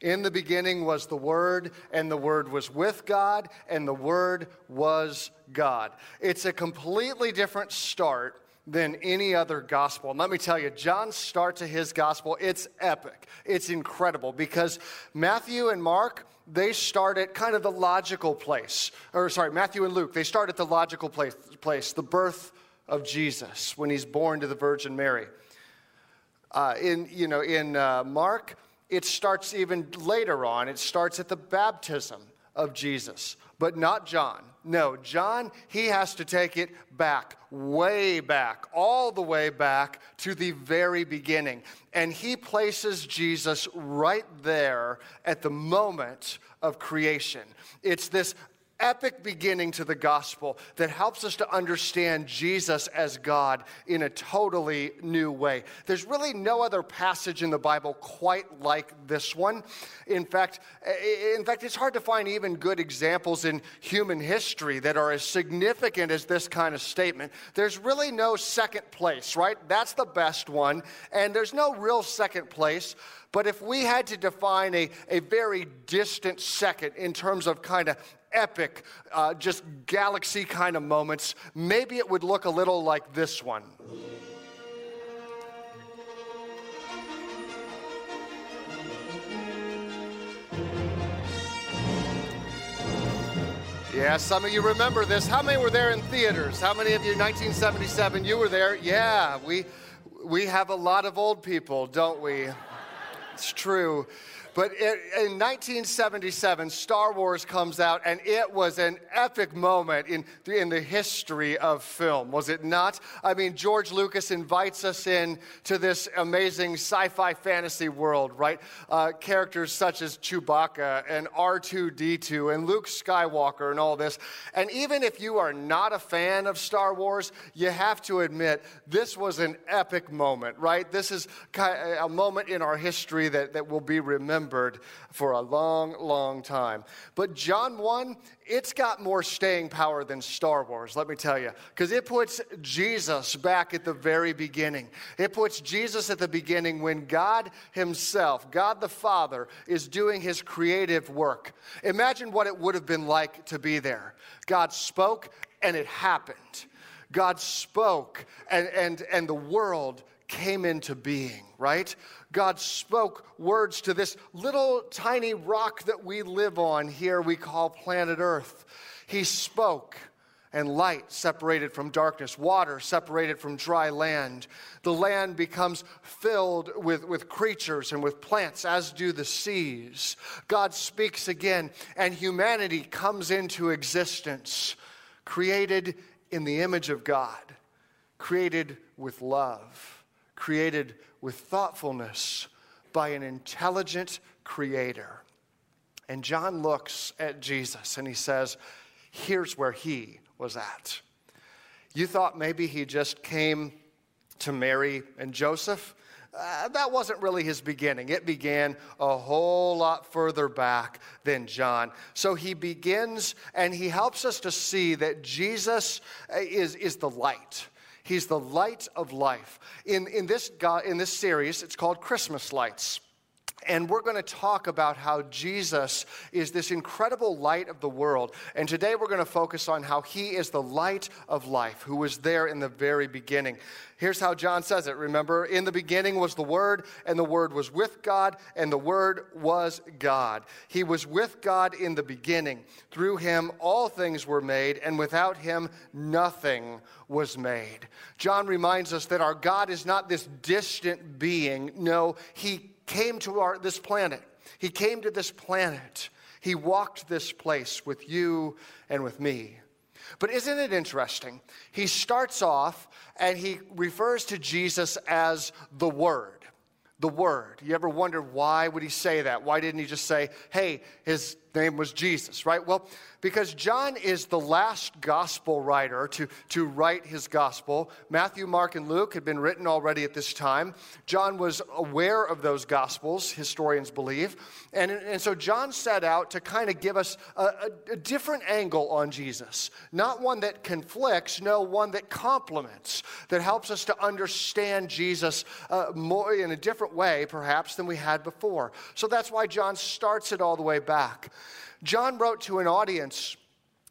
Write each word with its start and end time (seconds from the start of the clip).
In 0.00 0.22
the 0.22 0.30
beginning 0.30 0.84
was 0.84 1.06
the 1.06 1.16
Word, 1.16 1.72
and 1.92 2.10
the 2.10 2.16
Word 2.16 2.50
was 2.50 2.72
with 2.72 3.04
God, 3.04 3.48
and 3.68 3.86
the 3.86 3.94
Word 3.94 4.48
was 4.68 5.30
God. 5.52 5.92
It's 6.20 6.46
a 6.46 6.52
completely 6.52 7.32
different 7.32 7.70
start 7.70 8.42
than 8.66 8.96
any 9.02 9.34
other 9.34 9.60
gospel. 9.60 10.10
And 10.10 10.18
let 10.18 10.30
me 10.30 10.38
tell 10.38 10.58
you, 10.58 10.70
John's 10.70 11.16
start 11.16 11.56
to 11.56 11.66
his 11.66 11.92
gospel, 11.92 12.38
it's 12.40 12.68
epic. 12.80 13.26
It's 13.44 13.68
incredible 13.68 14.32
because 14.32 14.78
Matthew 15.12 15.68
and 15.68 15.82
Mark, 15.82 16.26
they 16.50 16.72
start 16.72 17.18
at 17.18 17.34
kind 17.34 17.54
of 17.54 17.62
the 17.62 17.70
logical 17.70 18.34
place. 18.34 18.92
Or 19.12 19.28
sorry, 19.28 19.52
Matthew 19.52 19.84
and 19.84 19.92
Luke, 19.92 20.14
they 20.14 20.24
start 20.24 20.48
at 20.48 20.56
the 20.56 20.66
logical 20.66 21.08
place, 21.08 21.34
place 21.60 21.92
the 21.92 22.02
birth 22.02 22.52
of 22.88 23.04
Jesus 23.04 23.76
when 23.76 23.90
he's 23.90 24.04
born 24.04 24.40
to 24.40 24.46
the 24.46 24.54
Virgin 24.54 24.96
Mary. 24.96 25.26
Uh, 26.52 26.74
in, 26.80 27.08
you 27.12 27.28
know, 27.28 27.40
in 27.40 27.76
uh, 27.76 28.02
Mark, 28.04 28.56
it 28.90 29.04
starts 29.04 29.54
even 29.54 29.88
later 29.98 30.44
on. 30.44 30.68
It 30.68 30.78
starts 30.78 31.20
at 31.20 31.28
the 31.28 31.36
baptism 31.36 32.20
of 32.56 32.74
Jesus, 32.74 33.36
but 33.58 33.76
not 33.76 34.06
John. 34.06 34.42
No, 34.62 34.96
John, 34.96 35.52
he 35.68 35.86
has 35.86 36.14
to 36.16 36.24
take 36.24 36.58
it 36.58 36.70
back, 36.96 37.38
way 37.50 38.20
back, 38.20 38.66
all 38.74 39.10
the 39.10 39.22
way 39.22 39.48
back 39.48 40.00
to 40.18 40.34
the 40.34 40.50
very 40.50 41.04
beginning. 41.04 41.62
And 41.94 42.12
he 42.12 42.36
places 42.36 43.06
Jesus 43.06 43.66
right 43.74 44.26
there 44.42 44.98
at 45.24 45.40
the 45.40 45.50
moment 45.50 46.38
of 46.60 46.78
creation. 46.78 47.42
It's 47.82 48.08
this 48.08 48.34
epic 48.80 49.22
beginning 49.22 49.70
to 49.72 49.84
the 49.84 49.94
gospel 49.94 50.58
that 50.76 50.90
helps 50.90 51.22
us 51.22 51.36
to 51.36 51.54
understand 51.54 52.26
Jesus 52.26 52.86
as 52.88 53.16
God 53.18 53.64
in 53.86 54.02
a 54.02 54.10
totally 54.10 54.92
new 55.02 55.30
way. 55.30 55.64
There's 55.86 56.04
really 56.04 56.32
no 56.32 56.62
other 56.62 56.82
passage 56.82 57.42
in 57.42 57.50
the 57.50 57.58
Bible 57.58 57.94
quite 57.94 58.60
like 58.60 58.92
this 59.06 59.36
one. 59.36 59.62
In 60.06 60.24
fact, 60.24 60.60
in 61.36 61.44
fact, 61.44 61.62
it's 61.62 61.76
hard 61.76 61.94
to 61.94 62.00
find 62.00 62.26
even 62.26 62.56
good 62.56 62.80
examples 62.80 63.44
in 63.44 63.62
human 63.80 64.18
history 64.18 64.80
that 64.80 64.96
are 64.96 65.12
as 65.12 65.22
significant 65.22 66.10
as 66.10 66.24
this 66.24 66.48
kind 66.48 66.74
of 66.74 66.80
statement. 66.80 67.32
There's 67.54 67.78
really 67.78 68.10
no 68.10 68.36
second 68.36 68.90
place, 68.90 69.36
right? 69.36 69.56
That's 69.68 69.92
the 69.92 70.06
best 70.06 70.48
one. 70.48 70.82
And 71.12 71.34
there's 71.34 71.54
no 71.54 71.74
real 71.74 72.02
second 72.02 72.50
place. 72.50 72.96
But 73.32 73.46
if 73.46 73.62
we 73.62 73.82
had 73.82 74.08
to 74.08 74.16
define 74.16 74.74
a, 74.74 74.90
a 75.08 75.20
very 75.20 75.66
distant 75.86 76.40
second 76.40 76.96
in 76.96 77.12
terms 77.12 77.46
of 77.46 77.62
kind 77.62 77.88
of 77.88 77.96
epic, 78.32 78.84
uh, 79.12 79.34
just 79.34 79.62
galaxy 79.86 80.44
kind 80.44 80.76
of 80.76 80.82
moments, 80.82 81.34
maybe 81.54 81.98
it 81.98 82.08
would 82.08 82.24
look 82.24 82.44
a 82.44 82.50
little 82.50 82.82
like 82.82 83.12
this 83.12 83.42
one. 83.42 83.62
Yeah, 93.94 94.16
some 94.16 94.44
of 94.44 94.52
you 94.52 94.62
remember 94.62 95.04
this. 95.04 95.26
How 95.26 95.42
many 95.42 95.60
were 95.60 95.68
there 95.68 95.90
in 95.90 96.00
theaters? 96.02 96.60
How 96.60 96.72
many 96.72 96.94
of 96.94 97.02
you, 97.04 97.16
1977, 97.18 98.24
you 98.24 98.38
were 98.38 98.48
there? 98.48 98.76
Yeah, 98.76 99.38
we, 99.44 99.66
we 100.24 100.46
have 100.46 100.70
a 100.70 100.74
lot 100.74 101.04
of 101.04 101.18
old 101.18 101.42
people, 101.42 101.86
don't 101.86 102.20
we? 102.20 102.48
It's 103.40 103.54
true. 103.54 104.06
But 104.54 104.72
in 104.74 105.38
1977, 105.38 106.70
Star 106.70 107.12
Wars 107.12 107.44
comes 107.44 107.78
out, 107.78 108.02
and 108.04 108.20
it 108.24 108.52
was 108.52 108.78
an 108.78 108.98
epic 109.14 109.54
moment 109.54 110.08
in, 110.08 110.24
in 110.46 110.68
the 110.68 110.80
history 110.80 111.56
of 111.58 111.84
film, 111.84 112.32
was 112.32 112.48
it 112.48 112.64
not? 112.64 112.98
I 113.22 113.34
mean, 113.34 113.54
George 113.54 113.92
Lucas 113.92 114.32
invites 114.32 114.84
us 114.84 115.06
in 115.06 115.38
to 115.64 115.78
this 115.78 116.08
amazing 116.16 116.74
sci 116.74 117.08
fi 117.08 117.34
fantasy 117.34 117.88
world, 117.88 118.32
right? 118.36 118.60
Uh, 118.88 119.12
characters 119.12 119.70
such 119.72 120.02
as 120.02 120.18
Chewbacca 120.18 121.04
and 121.08 121.28
R2D2 121.28 122.52
and 122.52 122.66
Luke 122.66 122.88
Skywalker 122.88 123.70
and 123.70 123.78
all 123.78 123.96
this. 123.96 124.18
And 124.54 124.68
even 124.72 125.04
if 125.04 125.20
you 125.20 125.38
are 125.38 125.52
not 125.52 125.92
a 125.92 125.98
fan 125.98 126.48
of 126.48 126.58
Star 126.58 126.92
Wars, 126.92 127.30
you 127.54 127.70
have 127.70 128.02
to 128.02 128.20
admit 128.20 128.64
this 128.88 129.16
was 129.16 129.38
an 129.38 129.56
epic 129.68 130.10
moment, 130.10 130.58
right? 130.58 130.90
This 130.90 131.12
is 131.12 131.28
a 131.56 132.08
moment 132.08 132.48
in 132.48 132.62
our 132.62 132.76
history 132.76 133.28
that, 133.28 133.52
that 133.52 133.68
will 133.68 133.80
be 133.80 134.00
remembered 134.00 134.39
remembered 134.40 134.80
for 135.12 135.32
a 135.32 135.40
long, 135.40 135.94
long 136.00 136.42
time. 136.42 136.84
But 137.14 137.34
John 137.34 137.78
1, 137.78 138.16
it's 138.46 138.72
got 138.72 139.02
more 139.02 139.22
staying 139.22 139.68
power 139.68 140.02
than 140.02 140.22
Star 140.22 140.64
Wars, 140.64 140.96
let 140.96 141.08
me 141.08 141.14
tell 141.14 141.38
you, 141.38 141.50
because 141.68 141.92
it 141.92 142.06
puts 142.06 142.40
Jesus 142.62 143.36
back 143.36 143.74
at 143.74 143.84
the 143.84 143.92
very 143.92 144.32
beginning. 144.32 144.88
It 145.18 145.32
puts 145.32 145.60
Jesus 145.60 146.10
at 146.10 146.18
the 146.18 146.28
beginning 146.28 146.80
when 146.80 147.06
God 147.06 147.50
Himself, 147.72 148.50
God 148.50 148.80
the 148.80 148.88
Father, 148.88 149.48
is 149.66 149.88
doing 149.88 150.20
His 150.20 150.40
creative 150.42 151.10
work. 151.10 151.52
Imagine 151.84 152.32
what 152.32 152.46
it 152.46 152.58
would 152.58 152.74
have 152.74 152.86
been 152.86 153.06
like 153.06 153.44
to 153.46 153.58
be 153.58 153.78
there. 153.78 154.14
God 154.46 154.72
spoke 154.72 155.30
and 155.62 155.76
it 155.76 155.86
happened. 155.86 156.64
God 157.12 157.40
spoke 157.40 158.24
and, 158.50 158.68
and, 158.68 159.02
and 159.12 159.28
the 159.28 159.34
world 159.34 160.02
came 160.30 160.64
into 160.64 160.94
being, 160.94 161.44
right? 161.58 161.94
God 162.32 162.58
spoke 162.58 163.26
words 163.38 163.82
to 163.82 163.92
this 163.92 164.16
little 164.32 164.82
tiny 164.90 165.34
rock 165.34 165.82
that 165.84 166.04
we 166.04 166.22
live 166.22 166.58
on 166.58 166.88
here, 166.88 167.20
we 167.20 167.36
call 167.36 167.68
planet 167.68 168.18
Earth. 168.20 168.64
He 169.06 169.24
spoke, 169.24 169.96
and 170.52 170.68
light 170.68 171.10
separated 171.12 171.72
from 171.72 171.90
darkness, 171.90 172.38
water 172.38 172.80
separated 172.80 173.38
from 173.38 173.56
dry 173.56 173.90
land. 173.90 174.46
The 174.82 174.92
land 174.92 175.36
becomes 175.36 175.84
filled 176.02 176.70
with, 176.76 177.04
with 177.04 177.28
creatures 177.28 177.92
and 177.92 178.02
with 178.02 178.20
plants, 178.20 178.64
as 178.64 178.92
do 178.92 179.12
the 179.12 179.24
seas. 179.24 180.16
God 180.48 180.74
speaks 180.74 181.28
again, 181.28 181.70
and 181.96 182.14
humanity 182.14 182.80
comes 182.80 183.30
into 183.30 183.70
existence, 183.70 184.76
created 185.24 185.96
in 186.30 186.44
the 186.44 186.60
image 186.60 186.88
of 186.88 187.04
God, 187.04 187.42
created 188.18 188.76
with 188.96 189.22
love, 189.22 189.99
created 190.40 190.94
with 191.20 191.34
thoughtfulness 191.34 192.48
by 192.94 193.10
an 193.10 193.22
intelligent 193.22 194.18
creator. 194.42 195.20
And 196.08 196.24
John 196.24 196.62
looks 196.62 197.12
at 197.20 197.40
Jesus 197.40 197.98
and 197.98 198.08
he 198.08 198.14
says, 198.14 198.56
Here's 199.12 199.58
where 199.58 199.70
he 199.70 200.18
was 200.38 200.56
at. 200.56 201.00
You 201.94 202.06
thought 202.06 202.38
maybe 202.38 202.66
he 202.66 202.84
just 202.86 203.22
came 203.22 203.72
to 204.38 204.50
Mary 204.50 205.02
and 205.18 205.34
Joseph? 205.34 205.94
Uh, 206.32 206.68
that 206.68 206.90
wasn't 206.90 207.20
really 207.20 207.42
his 207.42 207.60
beginning. 207.60 208.08
It 208.08 208.24
began 208.24 208.76
a 208.98 209.18
whole 209.18 209.76
lot 209.76 210.10
further 210.10 210.48
back 210.48 211.00
than 211.24 211.46
John. 211.46 211.90
So 212.14 212.34
he 212.34 212.54
begins 212.54 213.34
and 213.52 213.74
he 213.74 213.88
helps 213.88 214.24
us 214.24 214.40
to 214.40 214.52
see 214.52 214.94
that 214.94 215.22
Jesus 215.22 216.00
uh, 216.32 216.38
is, 216.38 216.76
is 216.76 216.96
the 216.96 217.10
light. 217.10 217.66
He's 218.02 218.26
the 218.26 218.38
light 218.38 218.88
of 218.96 219.12
life. 219.12 219.58
In, 219.84 220.06
in, 220.06 220.26
this, 220.26 220.50
in 220.84 220.98
this 220.98 221.12
series, 221.12 221.62
it's 221.62 221.76
called 221.76 222.00
Christmas 222.00 222.52
Lights. 222.52 223.00
And 223.66 223.88
we're 223.88 224.02
going 224.02 224.16
to 224.16 224.22
talk 224.22 224.66
about 224.66 224.96
how 224.96 225.22
Jesus 225.22 226.06
is 226.32 226.50
this 226.50 226.70
incredible 226.70 227.36
light 227.36 227.68
of 227.68 227.80
the 227.80 227.88
world. 227.88 228.34
And 228.54 228.68
today 228.68 228.94
we're 228.94 229.06
going 229.06 229.18
to 229.18 229.24
focus 229.24 229.68
on 229.68 229.82
how 229.82 230.02
he 230.02 230.30
is 230.30 230.50
the 230.50 230.62
light 230.62 231.08
of 231.28 231.46
life, 231.46 231.82
who 231.82 231.96
was 231.96 232.18
there 232.18 232.46
in 232.46 232.58
the 232.58 232.68
very 232.68 233.06
beginning. 233.06 233.58
Here's 233.98 234.18
how 234.18 234.34
John 234.34 234.62
says 234.62 234.86
it. 234.86 234.96
Remember, 234.96 235.44
in 235.44 235.66
the 235.66 235.72
beginning 235.72 236.14
was 236.14 236.34
the 236.34 236.42
Word, 236.42 236.86
and 237.04 237.18
the 237.18 237.24
Word 237.24 237.52
was 237.52 237.70
with 237.70 238.00
God, 238.02 238.36
and 238.56 238.72
the 238.72 238.78
Word 238.78 239.26
was 239.34 239.82
God. 239.98 240.44
He 240.68 240.84
was 240.84 241.06
with 241.06 241.42
God 241.42 241.74
in 241.74 241.94
the 241.94 242.02
beginning. 242.02 242.64
Through 242.90 243.18
him, 243.18 243.52
all 243.58 243.90
things 243.90 244.26
were 244.26 244.40
made, 244.40 244.78
and 244.78 244.98
without 244.98 245.36
him, 245.36 245.68
nothing 245.92 246.80
was 247.08 247.36
made. 247.36 247.80
John 248.16 248.46
reminds 248.46 248.94
us 248.94 249.04
that 249.06 249.20
our 249.20 249.34
God 249.34 249.68
is 249.68 249.84
not 249.84 250.08
this 250.08 250.26
distant 250.40 251.18
being. 251.18 251.70
No, 251.76 252.16
he 252.32 252.70
came 252.90 253.20
to 253.20 253.38
our, 253.38 253.58
this 253.58 253.78
planet. 253.78 254.20
He 254.58 254.68
came 254.68 255.00
to 255.02 255.10
this 255.10 255.30
planet. 255.30 256.10
He 256.40 256.56
walked 256.56 257.08
this 257.08 257.32
place 257.32 257.86
with 257.86 258.08
you 258.08 258.56
and 258.88 259.04
with 259.04 259.20
me. 259.20 259.58
But 260.18 260.30
isn't 260.30 260.58
it 260.58 260.72
interesting? 260.72 261.40
He 261.70 261.86
starts 261.86 262.42
off 262.42 262.88
and 263.16 263.38
he 263.38 263.60
refers 263.76 264.24
to 264.26 264.38
Jesus 264.38 264.98
as 265.06 265.52
the 265.78 265.88
Word. 265.88 266.44
The 266.98 267.08
Word. 267.08 267.60
You 267.62 267.74
ever 267.74 267.88
wonder 267.88 268.20
why 268.20 268.66
would 268.66 268.82
he 268.82 268.88
say 268.88 269.22
that? 269.22 269.44
Why 269.44 269.60
didn't 269.60 269.80
he 269.80 269.86
just 269.86 270.06
say, 270.06 270.30
hey, 270.50 270.82
his 271.04 271.36
name 271.54 271.76
was 271.76 271.92
Jesus, 271.92 272.46
right? 272.46 272.66
Well, 272.66 272.88
because 273.20 273.52
John 273.52 273.96
is 273.96 274.26
the 274.26 274.40
last 274.40 274.98
gospel 275.00 275.60
writer 275.60 276.08
to, 276.08 276.26
to 276.50 276.64
write 276.64 277.04
his 277.04 277.28
gospel. 277.28 277.90
Matthew, 278.08 278.46
Mark, 278.46 278.74
and 278.74 278.88
Luke 278.88 279.12
had 279.12 279.24
been 279.24 279.38
written 279.38 279.66
already 279.66 280.04
at 280.04 280.14
this 280.14 280.32
time. 280.32 280.74
John 281.06 281.36
was 281.36 281.60
aware 281.76 282.24
of 282.24 282.40
those 282.40 282.64
gospels, 282.64 283.30
historians 283.30 283.90
believe. 283.90 284.36
And, 284.72 284.90
and 284.90 285.20
so 285.20 285.34
John 285.34 285.70
set 285.72 286.02
out 286.02 286.30
to 286.30 286.40
kind 286.40 286.70
of 286.70 286.80
give 286.80 286.96
us 286.96 287.18
a, 287.36 287.42
a, 287.42 287.70
a 287.92 287.96
different 287.96 288.42
angle 288.48 288.90
on 288.90 289.10
Jesus. 289.10 289.70
Not 289.92 290.22
one 290.22 290.40
that 290.40 290.64
conflicts, 290.64 291.42
no, 291.42 291.60
one 291.60 291.90
that 291.90 292.08
complements, 292.08 293.02
that 293.28 293.42
helps 293.42 293.70
us 293.70 293.84
to 293.84 294.02
understand 294.02 294.88
Jesus 294.88 295.44
uh, 295.68 295.88
more 295.94 296.32
in 296.32 296.50
a 296.50 296.56
different 296.56 296.80
different 296.80 296.94
way, 296.94 297.26
perhaps, 297.28 297.74
than 297.74 297.84
we 297.84 297.96
had 297.96 298.22
before. 298.22 298.72
So 298.94 299.06
that's 299.06 299.30
why 299.30 299.46
John 299.46 299.76
starts 299.76 300.32
it 300.32 300.40
all 300.40 300.56
the 300.56 300.62
way 300.62 300.78
back. 300.78 301.30
John 301.82 302.18
wrote 302.18 302.42
to 302.42 302.58
an 302.58 302.66
audience 302.66 303.36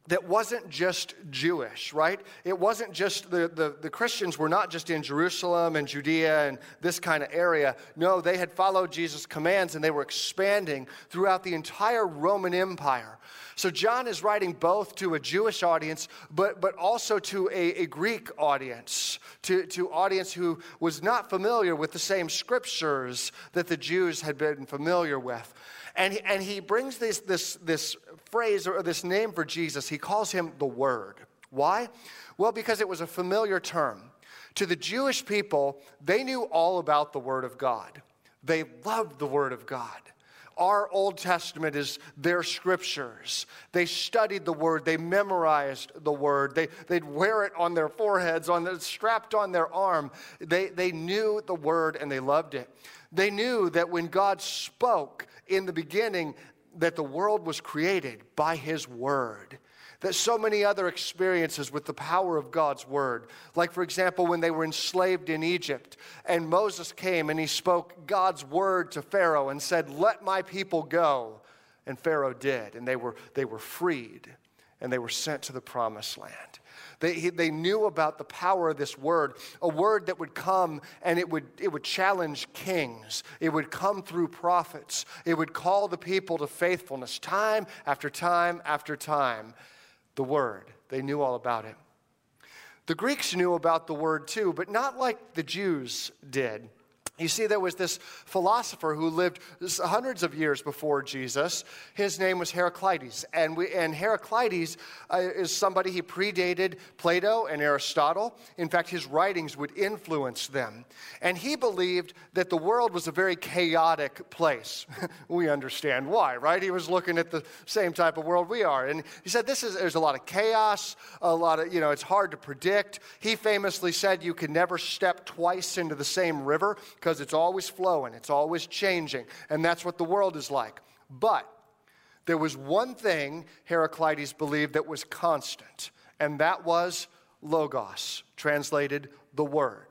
that 0.09 0.27
wasn't 0.27 0.67
just 0.69 1.13
Jewish, 1.29 1.93
right? 1.93 2.19
It 2.43 2.57
wasn't 2.57 2.93
just 2.93 3.29
the, 3.29 3.47
the, 3.47 3.75
the, 3.79 3.91
Christians 3.91 4.39
were 4.39 4.49
not 4.49 4.71
just 4.71 4.89
in 4.89 5.03
Jerusalem 5.03 5.75
and 5.75 5.87
Judea 5.87 6.47
and 6.47 6.57
this 6.81 6.99
kind 6.99 7.21
of 7.21 7.29
area. 7.31 7.75
No, 7.95 8.19
they 8.19 8.37
had 8.37 8.51
followed 8.51 8.91
Jesus' 8.91 9.27
commands 9.27 9.75
and 9.75 9.83
they 9.83 9.91
were 9.91 10.01
expanding 10.01 10.87
throughout 11.09 11.43
the 11.43 11.53
entire 11.53 12.07
Roman 12.07 12.55
Empire. 12.55 13.19
So 13.55 13.69
John 13.69 14.07
is 14.07 14.23
writing 14.23 14.53
both 14.53 14.95
to 14.95 15.13
a 15.13 15.19
Jewish 15.19 15.61
audience, 15.61 16.07
but, 16.31 16.59
but 16.59 16.75
also 16.75 17.19
to 17.19 17.47
a, 17.53 17.81
a 17.81 17.85
Greek 17.85 18.29
audience, 18.39 19.18
to, 19.43 19.65
to 19.67 19.91
audience 19.91 20.33
who 20.33 20.59
was 20.79 21.01
not 21.01 21.29
familiar 21.29 21.75
with 21.75 21.91
the 21.91 21.99
same 21.99 22.29
scriptures 22.29 23.31
that 23.53 23.67
the 23.67 23.77
Jews 23.77 24.21
had 24.21 24.37
been 24.37 24.65
familiar 24.65 25.19
with. 25.19 25.53
And 25.95 26.13
he, 26.13 26.21
and 26.21 26.43
he 26.43 26.59
brings 26.59 26.97
this, 26.97 27.19
this, 27.19 27.55
this 27.55 27.95
phrase 28.31 28.67
or 28.67 28.83
this 28.83 29.03
name 29.03 29.31
for 29.31 29.45
Jesus. 29.45 29.89
He 29.89 29.97
calls 29.97 30.31
him 30.31 30.51
the 30.57 30.65
Word. 30.65 31.15
Why? 31.49 31.89
Well, 32.37 32.51
because 32.51 32.81
it 32.81 32.87
was 32.87 33.01
a 33.01 33.07
familiar 33.07 33.59
term. 33.59 34.03
To 34.55 34.65
the 34.65 34.75
Jewish 34.75 35.25
people, 35.25 35.79
they 36.03 36.23
knew 36.23 36.43
all 36.43 36.79
about 36.79 37.13
the 37.13 37.19
Word 37.19 37.43
of 37.45 37.57
God, 37.57 38.01
they 38.43 38.63
loved 38.85 39.19
the 39.19 39.27
Word 39.27 39.53
of 39.53 39.65
God. 39.65 39.99
Our 40.59 40.91
Old 40.91 41.17
Testament 41.17 41.75
is 41.75 41.97
their 42.17 42.43
scriptures. 42.43 43.45
They 43.71 43.85
studied 43.85 44.43
the 44.43 44.53
word, 44.53 44.83
they 44.83 44.97
memorized 44.97 45.91
the 46.03 46.11
word, 46.11 46.53
they, 46.53 46.67
they'd 46.87 47.03
wear 47.03 47.45
it 47.45 47.53
on 47.57 47.73
their 47.73 47.89
foreheads, 47.89 48.49
on 48.49 48.65
the, 48.65 48.79
strapped 48.79 49.33
on 49.33 49.53
their 49.53 49.73
arm. 49.73 50.11
They, 50.39 50.67
they 50.67 50.91
knew 50.91 51.41
the 51.47 51.55
word 51.55 51.95
and 51.95 52.11
they 52.11 52.19
loved 52.19 52.53
it. 52.53 52.69
They 53.11 53.31
knew 53.31 53.69
that 53.71 53.89
when 53.89 54.07
God 54.07 54.41
spoke 54.41 55.25
in 55.47 55.65
the 55.65 55.73
beginning, 55.73 56.35
that 56.75 56.95
the 56.95 57.03
world 57.03 57.47
was 57.47 57.61
created 57.61 58.21
by 58.35 58.55
his 58.55 58.87
word. 58.87 59.57
That 60.01 60.15
so 60.15 60.37
many 60.37 60.63
other 60.63 60.87
experiences 60.87 61.73
with 61.73 61.85
the 61.85 61.93
power 61.93 62.37
of 62.37 62.51
God's 62.51 62.87
word, 62.87 63.27
like 63.55 63.73
for 63.73 63.83
example, 63.83 64.27
when 64.27 64.39
they 64.39 64.51
were 64.51 64.63
enslaved 64.63 65.29
in 65.29 65.43
Egypt 65.43 65.97
and 66.25 66.47
Moses 66.47 66.93
came 66.93 67.29
and 67.29 67.39
he 67.39 67.47
spoke 67.47 68.07
God's 68.07 68.45
word 68.45 68.91
to 68.93 69.01
Pharaoh 69.01 69.49
and 69.49 69.61
said, 69.61 69.89
Let 69.89 70.23
my 70.23 70.41
people 70.41 70.83
go. 70.83 71.41
And 71.85 71.99
Pharaoh 71.99 72.33
did, 72.33 72.75
and 72.75 72.87
they 72.87 72.95
were, 72.95 73.15
they 73.33 73.45
were 73.45 73.59
freed 73.59 74.29
and 74.81 74.93
they 74.93 74.99
were 74.99 75.09
sent 75.09 75.41
to 75.43 75.53
the 75.53 75.61
promised 75.61 76.17
land. 76.17 76.59
They, 76.99 77.29
they 77.29 77.49
knew 77.49 77.85
about 77.85 78.17
the 78.17 78.25
power 78.25 78.69
of 78.69 78.77
this 78.77 78.97
word, 78.97 79.33
a 79.61 79.67
word 79.67 80.07
that 80.07 80.19
would 80.19 80.33
come 80.33 80.81
and 81.01 81.17
it 81.17 81.29
would, 81.29 81.45
it 81.59 81.71
would 81.71 81.83
challenge 81.83 82.47
kings. 82.53 83.23
It 83.39 83.49
would 83.49 83.71
come 83.71 84.03
through 84.03 84.29
prophets. 84.29 85.05
It 85.25 85.37
would 85.37 85.53
call 85.53 85.87
the 85.87 85.97
people 85.97 86.37
to 86.39 86.47
faithfulness 86.47 87.19
time 87.19 87.67
after 87.85 88.09
time 88.09 88.61
after 88.65 88.95
time. 88.95 89.53
The 90.19 90.25
word, 90.25 90.65
they 90.89 91.01
knew 91.01 91.21
all 91.21 91.35
about 91.35 91.63
it. 91.63 91.77
The 92.87 92.93
Greeks 92.93 93.33
knew 93.33 93.53
about 93.53 93.87
the 93.87 93.93
word 93.93 94.27
too, 94.27 94.51
but 94.51 94.69
not 94.69 94.97
like 94.97 95.33
the 95.33 95.43
Jews 95.43 96.11
did. 96.29 96.67
You 97.19 97.27
see, 97.27 97.47
there 97.47 97.59
was 97.59 97.75
this 97.75 97.97
philosopher 97.97 98.95
who 98.95 99.09
lived 99.09 99.39
hundreds 99.79 100.23
of 100.23 100.33
years 100.33 100.61
before 100.61 101.03
Jesus. 101.03 101.65
His 101.93 102.19
name 102.19 102.39
was 102.39 102.51
Heraclitus. 102.51 103.25
And, 103.33 103.57
we, 103.57 103.73
and 103.73 103.93
Heraclitus 103.93 104.77
uh, 105.09 105.17
is 105.17 105.55
somebody, 105.55 105.91
he 105.91 106.01
predated 106.01 106.75
Plato 106.97 107.45
and 107.45 107.61
Aristotle. 107.61 108.35
In 108.57 108.69
fact, 108.69 108.89
his 108.89 109.05
writings 109.05 109.57
would 109.57 109.77
influence 109.77 110.47
them. 110.47 110.85
And 111.21 111.37
he 111.37 111.55
believed 111.55 112.13
that 112.33 112.49
the 112.49 112.57
world 112.57 112.93
was 112.93 113.07
a 113.07 113.11
very 113.11 113.35
chaotic 113.35 114.29
place. 114.29 114.85
we 115.27 115.49
understand 115.49 116.07
why, 116.07 116.37
right? 116.37 116.63
He 116.63 116.71
was 116.71 116.89
looking 116.89 117.17
at 117.17 117.31
the 117.31 117.43
same 117.65 117.93
type 117.93 118.17
of 118.17 118.25
world 118.25 118.49
we 118.49 118.63
are. 118.63 118.87
And 118.87 119.03
he 119.23 119.29
said, 119.29 119.45
this 119.45 119.63
is, 119.63 119.75
there's 119.75 119.95
a 119.95 119.99
lot 119.99 120.15
of 120.15 120.25
chaos, 120.25 120.95
a 121.21 121.35
lot 121.35 121.59
of, 121.59 121.73
you 121.73 121.81
know, 121.81 121.91
it's 121.91 122.01
hard 122.01 122.31
to 122.31 122.37
predict. 122.37 122.99
He 123.19 123.35
famously 123.35 123.91
said, 123.91 124.23
you 124.23 124.33
can 124.33 124.53
never 124.53 124.77
step 124.77 125.25
twice 125.25 125.77
into 125.77 125.95
the 125.95 126.05
same 126.05 126.45
river 126.45 126.77
because 127.09 127.21
it's 127.21 127.33
always 127.33 127.67
flowing, 127.67 128.13
it's 128.13 128.29
always 128.29 128.67
changing, 128.67 129.25
and 129.49 129.65
that's 129.65 129.83
what 129.83 129.97
the 129.97 130.03
world 130.03 130.35
is 130.35 130.51
like. 130.51 130.79
But 131.09 131.51
there 132.27 132.37
was 132.37 132.55
one 132.55 132.93
thing 132.93 133.45
Heraclitus 133.63 134.31
believed 134.31 134.73
that 134.73 134.85
was 134.85 135.03
constant, 135.03 135.89
and 136.19 136.37
that 136.39 136.63
was 136.63 137.07
logos, 137.41 138.21
translated 138.37 139.09
the 139.33 139.43
word. 139.43 139.87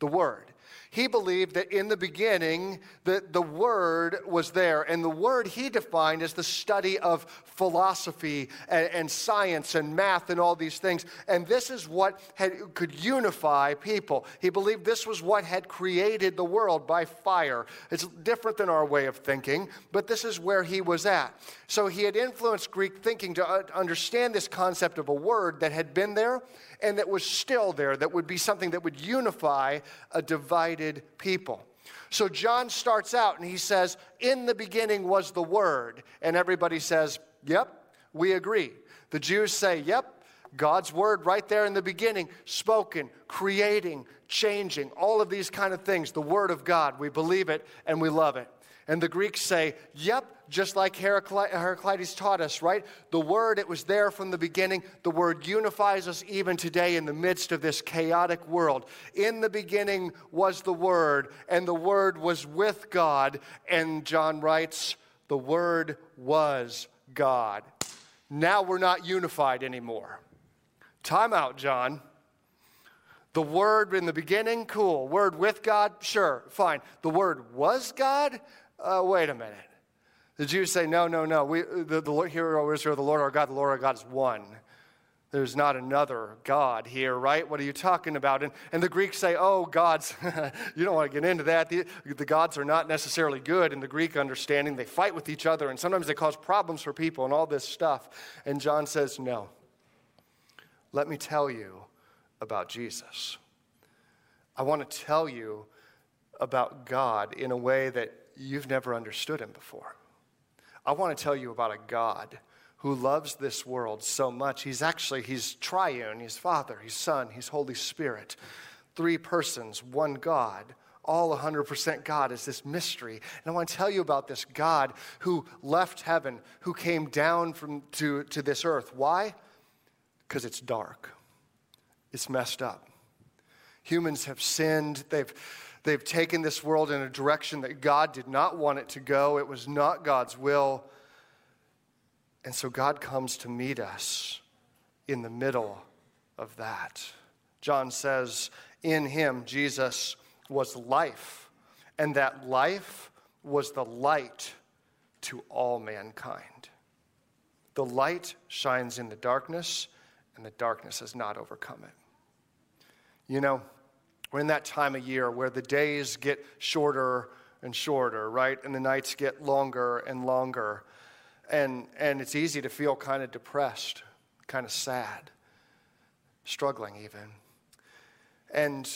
The 0.00 0.08
word. 0.08 0.52
He 0.90 1.06
believed 1.06 1.54
that 1.54 1.72
in 1.72 1.88
the 1.88 1.96
beginning 1.96 2.80
that 3.04 3.32
the 3.32 3.42
word 3.42 4.18
was 4.26 4.50
there, 4.50 4.82
and 4.82 5.04
the 5.04 5.08
word 5.08 5.46
he 5.46 5.68
defined 5.68 6.22
as 6.22 6.32
the 6.32 6.42
study 6.42 6.98
of 6.98 7.24
philosophy 7.44 8.48
and, 8.68 8.88
and 8.88 9.10
science 9.10 9.74
and 9.74 9.94
math 9.94 10.30
and 10.30 10.40
all 10.40 10.56
these 10.56 10.78
things. 10.78 11.04
And 11.26 11.46
this 11.46 11.70
is 11.70 11.88
what 11.88 12.20
had, 12.34 12.74
could 12.74 12.94
unify 13.02 13.74
people. 13.74 14.26
He 14.40 14.50
believed 14.50 14.84
this 14.84 15.06
was 15.06 15.22
what 15.22 15.44
had 15.44 15.68
created 15.68 16.36
the 16.36 16.44
world 16.44 16.86
by 16.86 17.04
fire. 17.04 17.66
It's 17.90 18.06
different 18.22 18.56
than 18.56 18.68
our 18.68 18.86
way 18.86 19.06
of 19.06 19.16
thinking, 19.16 19.68
but 19.92 20.06
this 20.06 20.24
is 20.24 20.40
where 20.40 20.62
he 20.62 20.80
was 20.80 21.06
at. 21.06 21.34
So 21.66 21.86
he 21.86 22.02
had 22.02 22.16
influenced 22.16 22.70
Greek 22.70 22.98
thinking 22.98 23.34
to 23.34 23.48
uh, 23.48 23.62
understand 23.74 24.34
this 24.34 24.48
concept 24.48 24.98
of 24.98 25.08
a 25.08 25.14
word 25.14 25.60
that 25.60 25.72
had 25.72 25.94
been 25.94 26.14
there 26.14 26.42
and 26.82 26.98
that 26.98 27.08
was 27.08 27.24
still 27.24 27.72
there, 27.72 27.96
that 27.96 28.12
would 28.12 28.26
be 28.26 28.36
something 28.36 28.70
that 28.70 28.84
would 28.84 29.00
unify 29.00 29.80
a 30.12 30.22
divided 30.58 31.02
people. 31.18 31.64
So 32.10 32.28
John 32.28 32.68
starts 32.68 33.14
out 33.14 33.38
and 33.38 33.48
he 33.48 33.56
says, 33.56 33.96
In 34.18 34.44
the 34.44 34.54
beginning 34.54 35.06
was 35.06 35.30
the 35.30 35.42
Word. 35.42 36.02
And 36.20 36.34
everybody 36.36 36.80
says, 36.80 37.20
Yep, 37.46 37.72
we 38.12 38.32
agree. 38.32 38.72
The 39.10 39.20
Jews 39.20 39.52
say, 39.52 39.80
Yep, 39.80 40.24
God's 40.56 40.92
Word 40.92 41.26
right 41.26 41.46
there 41.48 41.64
in 41.64 41.74
the 41.74 41.82
beginning, 41.82 42.28
spoken, 42.44 43.08
creating, 43.28 44.04
changing, 44.26 44.90
all 44.90 45.20
of 45.20 45.30
these 45.30 45.48
kind 45.48 45.72
of 45.72 45.82
things. 45.82 46.10
The 46.10 46.22
Word 46.22 46.50
of 46.50 46.64
God. 46.64 46.98
We 46.98 47.08
believe 47.08 47.48
it 47.48 47.64
and 47.86 48.00
we 48.00 48.08
love 48.08 48.36
it. 48.36 48.48
And 48.88 49.00
the 49.00 49.08
Greeks 49.08 49.42
say, 49.42 49.76
Yep, 49.94 50.24
just 50.48 50.76
like 50.76 50.96
Heraclitus 50.96 52.14
taught 52.14 52.40
us, 52.40 52.62
right? 52.62 52.84
The 53.10 53.20
Word, 53.20 53.58
it 53.58 53.68
was 53.68 53.84
there 53.84 54.10
from 54.10 54.30
the 54.30 54.38
beginning. 54.38 54.82
The 55.02 55.10
Word 55.10 55.46
unifies 55.46 56.08
us 56.08 56.24
even 56.28 56.56
today 56.56 56.96
in 56.96 57.04
the 57.04 57.12
midst 57.12 57.52
of 57.52 57.60
this 57.60 57.80
chaotic 57.82 58.46
world. 58.48 58.86
In 59.14 59.40
the 59.40 59.50
beginning 59.50 60.12
was 60.30 60.62
the 60.62 60.72
Word, 60.72 61.28
and 61.48 61.66
the 61.66 61.74
Word 61.74 62.18
was 62.18 62.46
with 62.46 62.90
God. 62.90 63.40
And 63.68 64.04
John 64.04 64.40
writes, 64.40 64.96
The 65.28 65.38
Word 65.38 65.96
was 66.16 66.88
God. 67.14 67.62
Now 68.30 68.62
we're 68.62 68.78
not 68.78 69.06
unified 69.06 69.62
anymore. 69.62 70.20
Time 71.02 71.32
out, 71.32 71.56
John. 71.56 72.00
The 73.32 73.42
Word 73.42 73.94
in 73.94 74.06
the 74.06 74.12
beginning, 74.12 74.66
cool. 74.66 75.06
Word 75.06 75.38
with 75.38 75.62
God, 75.62 75.92
sure, 76.00 76.44
fine. 76.48 76.80
The 77.02 77.10
Word 77.10 77.54
was 77.54 77.92
God? 77.92 78.40
uh, 78.78 79.02
wait 79.04 79.28
a 79.28 79.34
minute. 79.34 79.54
The 80.38 80.46
Jews 80.46 80.72
say, 80.72 80.86
no, 80.86 81.08
no, 81.08 81.24
no. 81.24 81.44
We, 81.44 81.62
the, 81.62 82.00
the 82.00 82.12
hero 82.22 82.72
Israel, 82.72 82.96
the 82.96 83.02
Lord 83.02 83.20
our 83.20 83.30
God, 83.30 83.48
the 83.50 83.54
Lord 83.54 83.70
our 83.70 83.78
God 83.78 83.96
is 83.96 84.04
one. 84.06 84.44
There's 85.30 85.56
not 85.56 85.76
another 85.76 86.38
God 86.44 86.86
here, 86.86 87.14
right? 87.14 87.48
What 87.48 87.60
are 87.60 87.64
you 87.64 87.72
talking 87.74 88.16
about? 88.16 88.42
And, 88.42 88.52
and 88.72 88.82
the 88.82 88.88
Greeks 88.88 89.18
say, 89.18 89.36
oh, 89.38 89.66
gods, 89.66 90.14
you 90.76 90.84
don't 90.84 90.94
want 90.94 91.10
to 91.10 91.20
get 91.20 91.28
into 91.28 91.42
that. 91.44 91.68
The, 91.68 91.84
the 92.04 92.24
gods 92.24 92.56
are 92.56 92.64
not 92.64 92.88
necessarily 92.88 93.40
good 93.40 93.72
in 93.72 93.80
the 93.80 93.88
Greek 93.88 94.16
understanding. 94.16 94.76
They 94.76 94.84
fight 94.84 95.14
with 95.14 95.28
each 95.28 95.44
other, 95.44 95.68
and 95.68 95.78
sometimes 95.78 96.06
they 96.06 96.14
cause 96.14 96.34
problems 96.36 96.80
for 96.80 96.94
people 96.94 97.24
and 97.24 97.34
all 97.34 97.44
this 97.44 97.64
stuff. 97.64 98.08
And 98.46 98.60
John 98.60 98.86
says, 98.86 99.18
no. 99.18 99.50
Let 100.92 101.08
me 101.08 101.18
tell 101.18 101.50
you 101.50 101.82
about 102.40 102.68
Jesus. 102.68 103.36
I 104.56 104.62
want 104.62 104.88
to 104.88 105.04
tell 105.04 105.28
you 105.28 105.66
about 106.40 106.86
God 106.86 107.34
in 107.34 107.50
a 107.50 107.56
way 107.56 107.90
that 107.90 108.14
you've 108.36 108.70
never 108.70 108.94
understood 108.94 109.40
him 109.40 109.50
before. 109.52 109.96
I 110.88 110.92
want 110.92 111.18
to 111.18 111.22
tell 111.22 111.36
you 111.36 111.50
about 111.50 111.70
a 111.70 111.76
God 111.86 112.38
who 112.78 112.94
loves 112.94 113.34
this 113.34 113.66
world 113.66 114.02
so 114.02 114.30
much. 114.30 114.62
He's 114.62 114.80
actually, 114.80 115.20
he's 115.20 115.52
triune. 115.56 116.18
He's 116.18 116.38
Father, 116.38 116.80
He's 116.82 116.94
Son, 116.94 117.28
He's 117.30 117.48
Holy 117.48 117.74
Spirit. 117.74 118.36
Three 118.96 119.18
persons, 119.18 119.84
one 119.84 120.14
God, 120.14 120.64
all 121.04 121.36
100% 121.36 122.04
God 122.06 122.32
is 122.32 122.46
this 122.46 122.64
mystery. 122.64 123.16
And 123.16 123.52
I 123.52 123.54
want 123.54 123.68
to 123.68 123.74
tell 123.74 123.90
you 123.90 124.00
about 124.00 124.28
this 124.28 124.46
God 124.46 124.94
who 125.18 125.44
left 125.62 126.00
heaven, 126.00 126.40
who 126.60 126.72
came 126.72 127.10
down 127.10 127.52
from, 127.52 127.82
to, 127.92 128.24
to 128.24 128.40
this 128.40 128.64
earth. 128.64 128.96
Why? 128.96 129.34
Because 130.26 130.46
it's 130.46 130.58
dark. 130.58 131.14
It's 132.12 132.30
messed 132.30 132.62
up. 132.62 132.88
Humans 133.82 134.24
have 134.24 134.40
sinned. 134.40 135.04
They've 135.10 135.34
They've 135.88 136.04
taken 136.04 136.42
this 136.42 136.62
world 136.62 136.90
in 136.90 137.00
a 137.00 137.08
direction 137.08 137.62
that 137.62 137.80
God 137.80 138.12
did 138.12 138.28
not 138.28 138.58
want 138.58 138.78
it 138.78 138.90
to 138.90 139.00
go. 139.00 139.38
It 139.38 139.48
was 139.48 139.66
not 139.66 140.04
God's 140.04 140.36
will. 140.36 140.84
And 142.44 142.54
so 142.54 142.68
God 142.68 143.00
comes 143.00 143.38
to 143.38 143.48
meet 143.48 143.80
us 143.80 144.42
in 145.06 145.22
the 145.22 145.30
middle 145.30 145.80
of 146.36 146.54
that. 146.56 147.02
John 147.62 147.90
says, 147.90 148.50
In 148.82 149.06
him, 149.06 149.44
Jesus 149.46 150.16
was 150.50 150.76
life, 150.76 151.48
and 151.98 152.14
that 152.16 152.46
life 152.46 153.10
was 153.42 153.72
the 153.72 153.86
light 153.86 154.52
to 155.22 155.42
all 155.48 155.80
mankind. 155.80 156.68
The 157.76 157.86
light 157.86 158.34
shines 158.48 158.98
in 158.98 159.08
the 159.08 159.16
darkness, 159.16 159.88
and 160.36 160.44
the 160.44 160.50
darkness 160.50 161.00
has 161.00 161.16
not 161.16 161.38
overcome 161.38 161.82
it. 161.82 161.94
You 163.26 163.40
know, 163.40 163.62
we're 164.30 164.40
in 164.40 164.48
that 164.48 164.64
time 164.64 164.94
of 164.94 165.06
year 165.06 165.30
where 165.30 165.50
the 165.50 165.62
days 165.62 166.16
get 166.16 166.44
shorter 166.58 167.30
and 167.62 167.74
shorter, 167.74 168.30
right? 168.30 168.58
And 168.64 168.74
the 168.74 168.80
nights 168.80 169.14
get 169.14 169.42
longer 169.42 169.98
and 169.98 170.24
longer. 170.24 170.84
And, 171.50 171.86
and 171.98 172.20
it's 172.20 172.34
easy 172.34 172.60
to 172.60 172.68
feel 172.68 172.94
kind 172.94 173.22
of 173.22 173.30
depressed, 173.30 174.02
kind 174.46 174.66
of 174.66 174.72
sad, 174.72 175.30
struggling 176.44 176.96
even. 177.02 177.30
And 178.52 178.88